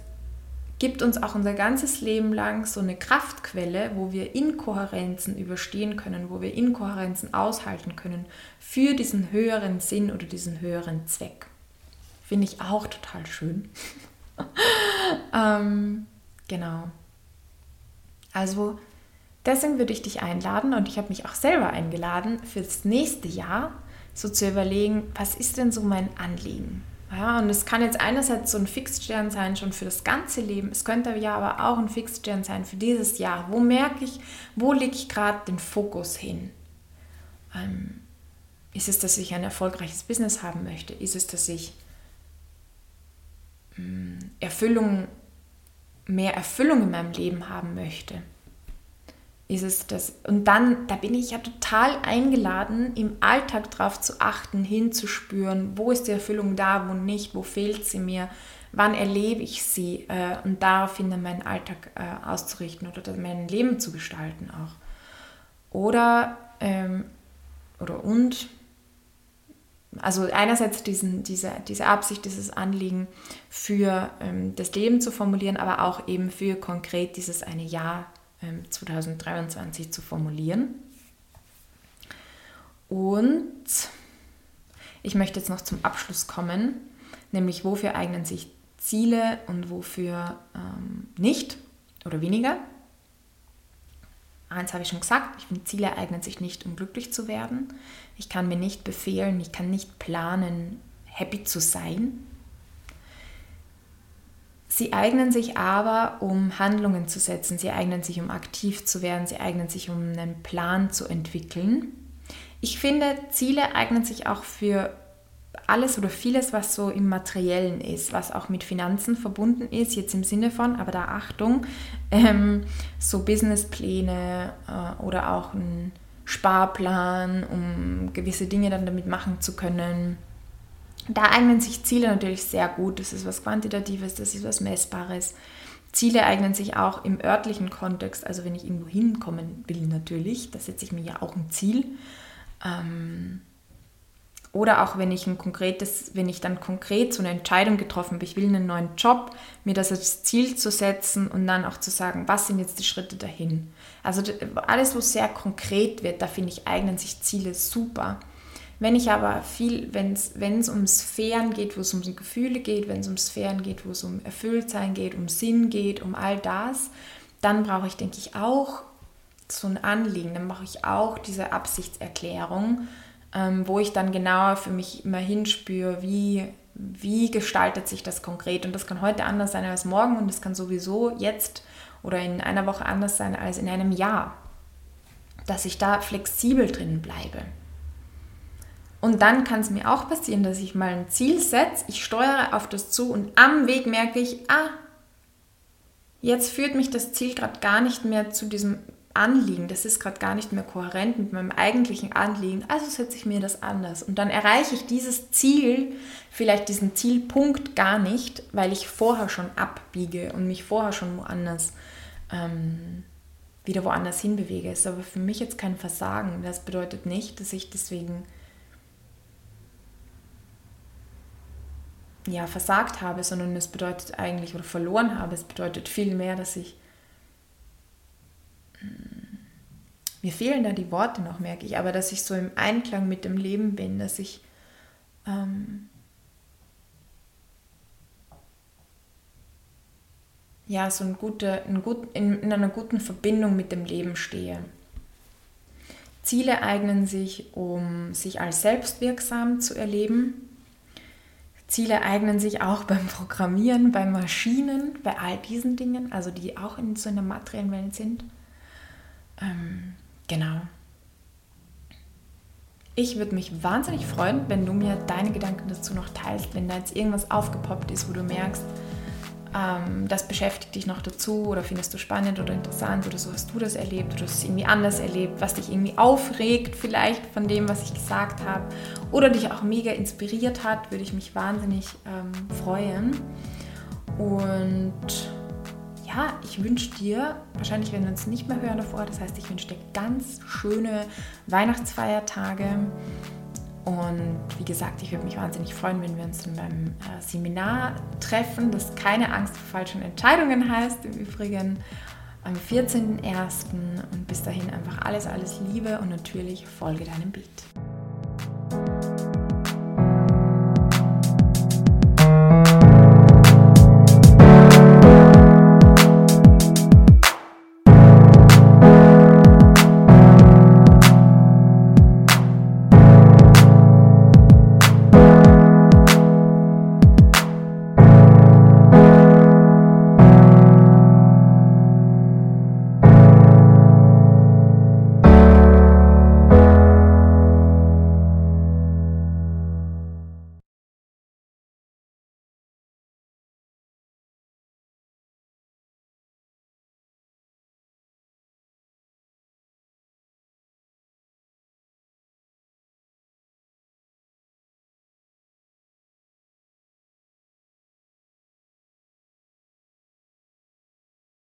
gibt 0.80 1.04
uns 1.04 1.22
auch 1.22 1.36
unser 1.36 1.54
ganzes 1.54 2.02
Leben 2.02 2.34
lang 2.34 2.66
so 2.66 2.80
eine 2.80 2.96
Kraftquelle, 2.96 3.92
wo 3.94 4.12
wir 4.12 4.34
Inkohärenzen 4.34 5.38
überstehen 5.38 5.96
können, 5.96 6.32
wo 6.32 6.42
wir 6.42 6.56
Inkohärenzen 6.56 7.36
aushalten 7.36 7.96
können 7.96 8.26
für 8.60 8.96
diesen 8.96 9.32
höheren 9.32 9.80
Sinn 9.80 10.10
oder 10.10 10.26
diesen 10.26 10.60
höheren 10.60 11.06
Zweck. 11.06 11.46
Finde 12.24 12.48
ich 12.48 12.62
auch 12.62 12.88
total 12.88 13.28
schön. 13.28 13.70
ähm, 15.36 16.08
Genau. 16.52 16.90
Also 18.34 18.78
deswegen 19.46 19.78
würde 19.80 19.94
ich 19.94 20.02
dich 20.02 20.22
einladen 20.22 20.74
und 20.74 20.90
ich 20.90 20.98
habe 20.98 21.08
mich 21.08 21.24
auch 21.24 21.34
selber 21.34 21.70
eingeladen, 21.70 22.44
für 22.44 22.60
das 22.60 22.84
nächste 22.84 23.30
Jahr 23.30 23.72
so 24.14 24.28
zu 24.28 24.50
überlegen, 24.50 25.10
was 25.16 25.36
ist 25.36 25.56
denn 25.56 25.72
so 25.72 25.80
mein 25.82 26.10
Anliegen? 26.18 26.84
Ja, 27.10 27.40
und 27.40 27.50
es 27.50 27.66
kann 27.66 27.82
jetzt 27.82 28.02
einerseits 28.02 28.52
so 28.52 28.58
ein 28.58 28.68
Fixstern 28.68 29.32
sein, 29.32 29.56
schon 29.56 29.72
für 29.72 29.86
das 29.86 30.04
ganze 30.04 30.42
Leben. 30.42 30.72
Es 30.72 30.84
könnte 30.84 31.16
ja 31.16 31.38
aber 31.38 31.66
auch 31.66 31.78
ein 31.78 31.88
Fixstern 31.88 32.44
sein 32.44 32.66
für 32.66 32.76
dieses 32.76 33.18
Jahr. 33.18 33.48
Wo 33.50 33.62
merke 33.62 34.04
ich, 34.04 34.20
wo 34.58 34.74
lege 34.74 34.96
ich 34.96 35.08
gerade 35.08 35.40
den 35.48 35.58
Fokus 35.58 36.18
hin? 36.18 36.52
Ähm, 37.56 38.02
ist 38.74 38.90
es, 38.90 39.00
dass 39.00 39.18
ich 39.18 39.34
ein 39.34 39.44
erfolgreiches 39.44 40.04
Business 40.04 40.44
haben 40.44 40.66
möchte? 40.66 40.94
Ist 40.94 41.16
es, 41.16 41.28
dass 41.28 41.48
ich 41.48 41.72
mh, 43.78 43.86
hm, 43.86 44.20
Erfüllung 44.42 45.08
mehr 46.12 46.36
Erfüllung 46.36 46.84
in 46.84 46.92
meinem 46.92 47.12
Leben 47.14 47.50
haben 47.50 47.76
möchte, 47.76 48.22
ist 49.48 49.64
es 49.64 49.88
das. 49.88 50.14
Und 50.28 50.46
dann, 50.46 50.88
da 50.88 50.96
bin 50.96 51.14
ich 51.14 51.32
ja 51.32 51.40
total 51.40 51.98
eingeladen, 52.04 52.94
im 52.96 53.18
Alltag 53.20 53.72
darauf 53.72 54.00
zu 54.00 54.20
achten, 54.22 54.64
hinzuspüren, 54.64 55.78
wo 55.78 55.92
ist 55.92 56.08
die 56.08 56.12
Erfüllung 56.12 56.56
da, 56.56 56.88
wo 56.88 56.94
nicht, 56.94 57.36
wo 57.36 57.44
fehlt 57.44 57.86
sie 57.86 58.00
mir, 58.00 58.30
wann 58.72 58.94
erlebe 58.94 59.42
ich 59.42 59.64
sie 59.64 60.06
äh, 60.08 60.38
und 60.46 60.64
daraufhin 60.64 61.10
dann 61.10 61.22
meinen 61.22 61.42
Alltag 61.42 61.92
äh, 61.96 62.26
auszurichten 62.26 62.88
oder 62.88 63.14
mein 63.18 63.48
Leben 63.48 63.80
zu 63.80 63.92
gestalten 63.92 64.50
auch. 64.52 64.76
Oder, 65.76 66.38
ähm, 66.60 67.06
oder 67.80 68.04
und 68.04 68.48
also 70.00 70.24
einerseits 70.32 70.84
diesen, 70.84 71.24
diese, 71.24 71.52
diese 71.68 71.86
Absicht, 71.86 72.24
dieses 72.26 72.50
Anliegen 72.50 73.08
für 73.50 74.10
ähm, 74.22 74.56
das 74.56 74.74
Leben 74.74 75.02
zu 75.02 75.12
formulieren, 75.12 75.58
aber 75.58 75.84
auch 75.84 76.08
eben 76.08 76.32
für 76.32 76.56
konkret 76.56 77.18
dieses 77.18 77.44
eine 77.44 77.64
Jahr 77.64 78.06
ähm, 78.42 78.64
2023 78.70 79.92
zu 79.92 80.02
formulieren. 80.02 80.76
Und 82.88 83.66
ich 85.04 85.16
möchte 85.16 85.40
jetzt 85.40 85.50
noch 85.50 85.62
zum 85.62 85.80
Abschluss 85.84 86.28
kommen, 86.28 86.76
nämlich 87.32 87.66
wofür 87.66 87.96
eignen 87.96 88.26
sich 88.26 88.50
Ziele 88.78 89.40
und 89.48 89.70
wofür 89.70 90.40
ähm, 90.56 91.08
nicht 91.18 91.58
oder 92.06 92.22
weniger. 92.22 92.58
Eins 94.50 94.74
habe 94.74 94.84
ich 94.84 94.90
schon 94.90 95.00
gesagt, 95.00 95.38
ich 95.40 95.46
finde, 95.46 95.64
Ziele 95.64 95.98
eignen 95.98 96.22
sich 96.22 96.42
nicht, 96.42 96.66
um 96.66 96.76
glücklich 96.76 97.14
zu 97.14 97.28
werden. 97.30 97.74
Ich 98.22 98.30
kann 98.30 98.48
mir 98.48 98.56
nicht 98.56 98.84
befehlen, 98.84 99.42
ich 99.42 99.52
kann 99.52 99.72
nicht 99.72 99.98
planen, 99.98 100.80
happy 101.06 101.44
zu 101.44 101.60
sein. 101.60 102.20
Sie 104.68 104.94
eignen 104.94 105.32
sich 105.32 105.58
aber, 105.58 106.22
um 106.22 106.60
Handlungen 106.60 107.08
zu 107.08 107.20
setzen, 107.20 107.58
sie 107.58 107.72
eignen 107.72 108.04
sich, 108.04 108.22
um 108.22 108.30
aktiv 108.30 108.86
zu 108.86 109.02
werden, 109.02 109.26
sie 109.26 109.40
eignen 109.40 109.70
sich, 109.70 109.90
um 109.90 109.98
einen 109.98 110.44
Plan 110.44 110.92
zu 110.92 111.08
entwickeln. 111.08 111.94
Ich 112.62 112.78
finde, 112.78 113.18
Ziele 113.32 113.74
eignen 113.74 114.06
sich 114.06 114.28
auch 114.28 114.44
für 114.44 114.96
alles 115.66 115.98
oder 115.98 116.10
vieles, 116.10 116.54
was 116.54 116.76
so 116.76 116.92
im 116.92 117.10
Materiellen 117.10 117.82
ist, 117.82 118.14
was 118.14 118.32
auch 118.32 118.50
mit 118.50 118.64
Finanzen 118.64 119.18
verbunden 119.18 119.68
ist, 119.76 119.96
jetzt 119.96 120.14
im 120.14 120.24
Sinne 120.24 120.52
von, 120.52 120.76
aber 120.76 120.92
da 120.92 121.06
Achtung, 121.06 121.66
ähm, 122.12 122.66
so 123.00 123.26
Businesspläne 123.26 124.54
äh, 124.68 125.02
oder 125.02 125.34
auch 125.34 125.56
ein 125.56 125.92
Sparplan, 126.32 127.44
um 127.44 128.14
gewisse 128.14 128.48
Dinge 128.48 128.70
dann 128.70 128.86
damit 128.86 129.06
machen 129.06 129.42
zu 129.42 129.54
können. 129.54 130.18
Da 131.10 131.24
eignen 131.24 131.60
sich 131.60 131.84
Ziele 131.84 132.08
natürlich 132.08 132.44
sehr 132.44 132.70
gut. 132.70 133.02
Das 133.02 133.12
ist 133.12 133.26
was 133.26 133.44
Quantitatives, 133.44 134.16
das 134.16 134.34
ist 134.34 134.46
was 134.46 134.62
Messbares. 134.62 135.36
Ziele 135.92 136.26
eignen 136.26 136.54
sich 136.54 136.78
auch 136.78 137.04
im 137.04 137.20
örtlichen 137.22 137.70
Kontext, 137.70 138.26
also 138.26 138.46
wenn 138.46 138.56
ich 138.56 138.64
irgendwo 138.64 138.88
hinkommen 138.88 139.66
will 139.68 139.88
natürlich, 139.88 140.52
da 140.52 140.60
setze 140.60 140.86
ich 140.86 140.94
mir 140.94 141.02
ja 141.02 141.22
auch 141.22 141.36
ein 141.36 141.50
Ziel. 141.50 141.84
Ähm, 142.64 143.42
oder 144.54 144.84
auch 144.84 144.98
wenn 144.98 145.12
ich 145.12 145.28
ein 145.28 145.38
konkretes, 145.38 146.12
wenn 146.14 146.28
ich 146.28 146.42
dann 146.42 146.60
konkret 146.60 147.14
so 147.14 147.22
eine 147.22 147.30
Entscheidung 147.30 147.78
getroffen 147.78 148.16
habe, 148.16 148.26
ich 148.26 148.36
will 148.36 148.48
einen 148.48 148.66
neuen 148.66 148.90
Job, 148.98 149.32
mir 149.64 149.74
das 149.74 149.92
als 149.92 150.24
Ziel 150.24 150.58
zu 150.58 150.72
setzen 150.72 151.28
und 151.28 151.48
dann 151.48 151.64
auch 151.64 151.78
zu 151.78 151.90
sagen, 151.90 152.28
was 152.28 152.48
sind 152.48 152.60
jetzt 152.60 152.78
die 152.78 152.84
Schritte 152.84 153.16
dahin. 153.16 153.72
Also 154.04 154.22
alles, 154.68 154.94
wo 154.94 155.00
sehr 155.00 155.30
konkret 155.30 156.04
wird, 156.04 156.22
da 156.22 156.28
finde 156.28 156.50
ich, 156.50 156.68
eignen 156.68 156.98
sich 156.98 157.22
Ziele 157.22 157.54
super. 157.54 158.20
Wenn 158.80 158.96
ich 158.96 159.12
aber 159.12 159.42
viel, 159.44 159.94
wenn 159.94 160.14
es 160.14 160.70
um 160.70 160.88
Sphären 160.88 161.54
geht, 161.54 161.78
wo 161.78 161.82
es 161.82 161.94
um 161.94 162.02
Gefühle 162.02 162.60
geht, 162.60 162.90
wenn 162.90 163.02
es 163.02 163.08
um 163.08 163.16
Sphären 163.16 163.62
geht, 163.62 163.86
wo 163.86 163.92
es 163.92 164.04
um 164.04 164.20
Erfülltsein 164.26 164.96
geht, 164.96 165.16
um 165.16 165.30
Sinn 165.30 165.70
geht, 165.70 166.02
um 166.02 166.16
all 166.16 166.40
das, 166.40 166.90
dann 167.42 167.64
brauche 167.64 167.88
ich, 167.88 167.96
denke 167.96 168.18
ich, 168.18 168.36
auch 168.36 168.82
so 169.48 169.68
ein 169.68 169.82
Anliegen, 169.82 170.34
dann 170.34 170.48
mache 170.48 170.64
ich 170.64 170.84
auch 170.84 171.20
diese 171.20 171.54
Absichtserklärung 171.54 172.88
ähm, 173.34 173.68
wo 173.68 173.80
ich 173.80 173.94
dann 173.94 174.12
genauer 174.12 174.58
für 174.58 174.72
mich 174.72 175.06
immer 175.06 175.18
hinspüre, 175.18 176.02
wie, 176.02 176.48
wie 176.74 177.32
gestaltet 177.32 177.88
sich 177.88 178.04
das 178.04 178.22
konkret. 178.22 178.66
Und 178.66 178.74
das 178.74 178.88
kann 178.88 179.02
heute 179.02 179.24
anders 179.24 179.52
sein 179.52 179.66
als 179.66 179.86
morgen 179.86 180.18
und 180.18 180.28
das 180.28 180.42
kann 180.42 180.56
sowieso 180.56 181.16
jetzt 181.18 181.64
oder 182.04 182.20
in 182.20 182.42
einer 182.42 182.66
Woche 182.66 182.86
anders 182.86 183.18
sein 183.18 183.36
als 183.36 183.58
in 183.58 183.70
einem 183.70 183.92
Jahr. 183.92 184.36
Dass 185.48 185.66
ich 185.66 185.78
da 185.78 186.02
flexibel 186.02 186.68
drin 186.68 187.02
bleibe. 187.02 187.44
Und 189.00 189.22
dann 189.24 189.44
kann 189.44 189.62
es 189.62 189.72
mir 189.72 189.92
auch 189.92 190.08
passieren, 190.08 190.44
dass 190.44 190.60
ich 190.60 190.76
mal 190.76 190.90
ein 190.90 191.10
Ziel 191.10 191.40
setze, 191.42 191.86
ich 191.88 192.04
steuere 192.04 192.54
auf 192.54 192.70
das 192.70 192.92
zu 192.92 193.12
und 193.12 193.32
am 193.36 193.66
Weg 193.66 193.88
merke 193.88 194.20
ich, 194.20 194.48
ah, 194.50 194.70
jetzt 196.22 196.52
führt 196.52 196.76
mich 196.76 196.92
das 196.92 197.12
Ziel 197.12 197.34
gerade 197.34 197.60
gar 197.62 197.82
nicht 197.82 198.06
mehr 198.06 198.30
zu 198.30 198.46
diesem 198.46 198.78
Anliegen, 199.14 199.68
das 199.68 199.86
ist 199.86 200.00
gerade 200.00 200.20
gar 200.20 200.36
nicht 200.36 200.52
mehr 200.52 200.64
kohärent 200.64 201.20
mit 201.20 201.34
meinem 201.34 201.52
eigentlichen 201.52 202.14
Anliegen, 202.14 202.66
also 202.68 202.86
setze 202.86 203.18
ich 203.18 203.26
mir 203.26 203.40
das 203.40 203.64
anders. 203.64 204.04
Und 204.04 204.16
dann 204.16 204.30
erreiche 204.30 204.76
ich 204.76 204.86
dieses 204.86 205.32
Ziel, 205.32 205.94
vielleicht 206.30 206.70
diesen 206.70 206.96
Zielpunkt 206.96 207.76
gar 207.76 208.00
nicht, 208.00 208.44
weil 208.52 208.72
ich 208.72 208.88
vorher 208.88 209.30
schon 209.30 209.50
abbiege 209.56 210.32
und 210.34 210.48
mich 210.48 210.64
vorher 210.64 210.92
schon 210.92 211.18
woanders 211.18 211.74
ähm, 212.32 213.04
wieder 213.66 213.84
woanders 213.84 214.22
hinbewege. 214.22 214.72
Ist 214.72 214.88
aber 214.88 215.04
für 215.04 215.20
mich 215.20 215.40
jetzt 215.40 215.58
kein 215.58 215.78
Versagen. 215.78 216.42
Das 216.44 216.62
bedeutet 216.62 217.06
nicht, 217.06 217.40
dass 217.40 217.54
ich 217.54 217.70
deswegen 217.70 218.24
ja, 222.28 222.48
versagt 222.48 223.02
habe, 223.02 223.24
sondern 223.24 223.56
es 223.56 223.68
bedeutet 223.68 224.20
eigentlich, 224.20 224.56
oder 224.56 224.64
verloren 224.64 225.20
habe, 225.20 225.34
es 225.34 225.44
bedeutet 225.44 225.90
vielmehr, 225.90 226.36
dass 226.36 226.56
ich 226.56 226.76
mir 230.22 230.32
fehlen 230.32 230.64
da 230.64 230.72
die 230.72 230.92
Worte 230.92 231.22
noch, 231.22 231.40
merke 231.40 231.66
ich, 231.66 231.78
aber 231.78 231.92
dass 231.92 232.12
ich 232.12 232.24
so 232.24 232.36
im 232.36 232.52
Einklang 232.56 233.08
mit 233.10 233.26
dem 233.26 233.38
Leben 233.38 233.76
bin, 233.76 233.98
dass 233.98 234.20
ich 234.20 234.42
ähm, 235.26 235.90
ja 240.68 240.92
so 240.92 241.04
ein 241.04 241.18
gute, 241.18 241.64
ein 241.66 241.82
gut, 241.82 242.08
in, 242.14 242.40
in 242.42 242.54
einer 242.54 242.70
guten 242.70 243.00
Verbindung 243.00 243.56
mit 243.56 243.72
dem 243.72 243.86
Leben 243.86 244.16
stehe. 244.16 244.60
Ziele 246.24 246.62
eignen 246.62 247.08
sich, 247.08 247.56
um 247.56 248.14
sich 248.14 248.40
als 248.40 248.62
selbstwirksam 248.62 249.60
zu 249.60 249.76
erleben. 249.76 250.50
Ziele 251.68 252.04
eignen 252.04 252.40
sich 252.40 252.62
auch 252.62 252.84
beim 252.84 253.08
Programmieren, 253.08 253.92
bei 253.92 254.06
Maschinen, 254.06 255.00
bei 255.04 255.18
all 255.18 255.38
diesen 255.38 255.78
Dingen, 255.78 256.12
also 256.12 256.30
die 256.30 256.58
auch 256.58 256.78
in 256.78 256.96
so 256.96 257.10
einer 257.10 257.24
materiellen 257.24 257.72
Welt 257.72 257.96
sind. 257.96 258.24
Ähm, 259.42 259.94
genau. 260.28 260.62
Ich 262.96 263.18
würde 263.18 263.34
mich 263.34 263.64
wahnsinnig 263.64 264.06
freuen, 264.06 264.50
wenn 264.50 264.66
du 264.66 264.74
mir 264.74 264.96
deine 265.08 265.32
Gedanken 265.32 265.70
dazu 265.70 265.94
noch 265.94 266.10
teilst, 266.10 266.54
wenn 266.54 266.68
da 266.68 266.78
jetzt 266.78 266.96
irgendwas 266.96 267.32
aufgepoppt 267.32 267.90
ist, 267.90 268.10
wo 268.10 268.14
du 268.14 268.22
merkst, 268.22 268.64
ähm, 269.54 270.08
das 270.08 270.28
beschäftigt 270.28 270.76
dich 270.76 270.88
noch 270.88 271.02
dazu 271.02 271.46
oder 271.46 271.64
findest 271.64 271.94
du 271.94 271.98
spannend 271.98 272.40
oder 272.40 272.54
interessant 272.54 273.06
oder 273.08 273.18
so 273.18 273.32
hast 273.32 273.54
du 273.54 273.60
das 273.60 273.76
erlebt 273.76 274.14
oder 274.14 274.26
es 274.26 274.44
irgendwie 274.44 274.66
anders 274.66 275.00
erlebt, 275.00 275.42
was 275.42 275.56
dich 275.56 275.70
irgendwie 275.70 275.98
aufregt 275.98 276.76
vielleicht 276.76 277.26
von 277.28 277.48
dem, 277.48 277.68
was 277.68 277.84
ich 277.84 277.94
gesagt 277.94 278.46
habe 278.46 278.64
oder 279.12 279.30
dich 279.30 279.52
auch 279.52 279.64
mega 279.64 279.92
inspiriert 279.92 280.64
hat, 280.64 280.92
würde 280.92 281.04
ich 281.04 281.14
mich 281.14 281.36
wahnsinnig 281.36 281.86
ähm, 282.06 282.32
freuen. 282.64 283.12
Und 284.18 285.32
ja, 286.12 286.34
ich 286.44 286.64
wünsche 286.64 286.90
dir, 286.92 287.38
wahrscheinlich 287.54 287.92
werden 287.92 288.04
wir 288.04 288.12
uns 288.12 288.28
nicht 288.28 288.48
mehr 288.48 288.62
hören 288.62 288.78
davor, 288.78 289.06
das 289.06 289.20
heißt, 289.20 289.38
ich 289.38 289.50
wünsche 289.50 289.68
dir 289.68 289.78
ganz 289.94 290.40
schöne 290.46 291.06
Weihnachtsfeiertage. 291.48 292.66
Und 293.86 294.40
wie 294.60 294.66
gesagt, 294.66 295.02
ich 295.02 295.12
würde 295.12 295.26
mich 295.26 295.38
wahnsinnig 295.38 295.74
freuen, 295.74 296.02
wenn 296.02 296.16
wir 296.16 296.26
uns 296.26 296.44
dann 296.44 296.56
beim 296.56 296.86
äh, 296.88 297.22
Seminar 297.22 297.96
treffen, 298.20 298.70
das 298.70 298.94
keine 298.96 299.34
Angst 299.34 299.58
vor 299.58 299.80
falschen 299.80 300.04
Entscheidungen 300.04 300.70
heißt, 300.70 301.06
im 301.06 301.14
Übrigen 301.14 301.80
am 302.44 302.54
14.01. 302.54 303.66
Und 304.12 304.28
bis 304.28 304.44
dahin 304.44 304.70
einfach 304.70 305.00
alles, 305.04 305.26
alles 305.26 305.60
Liebe 305.72 305.98
und 306.00 306.10
natürlich 306.10 306.68
folge 306.68 307.06
deinem 307.06 307.32
Beat. 307.32 307.48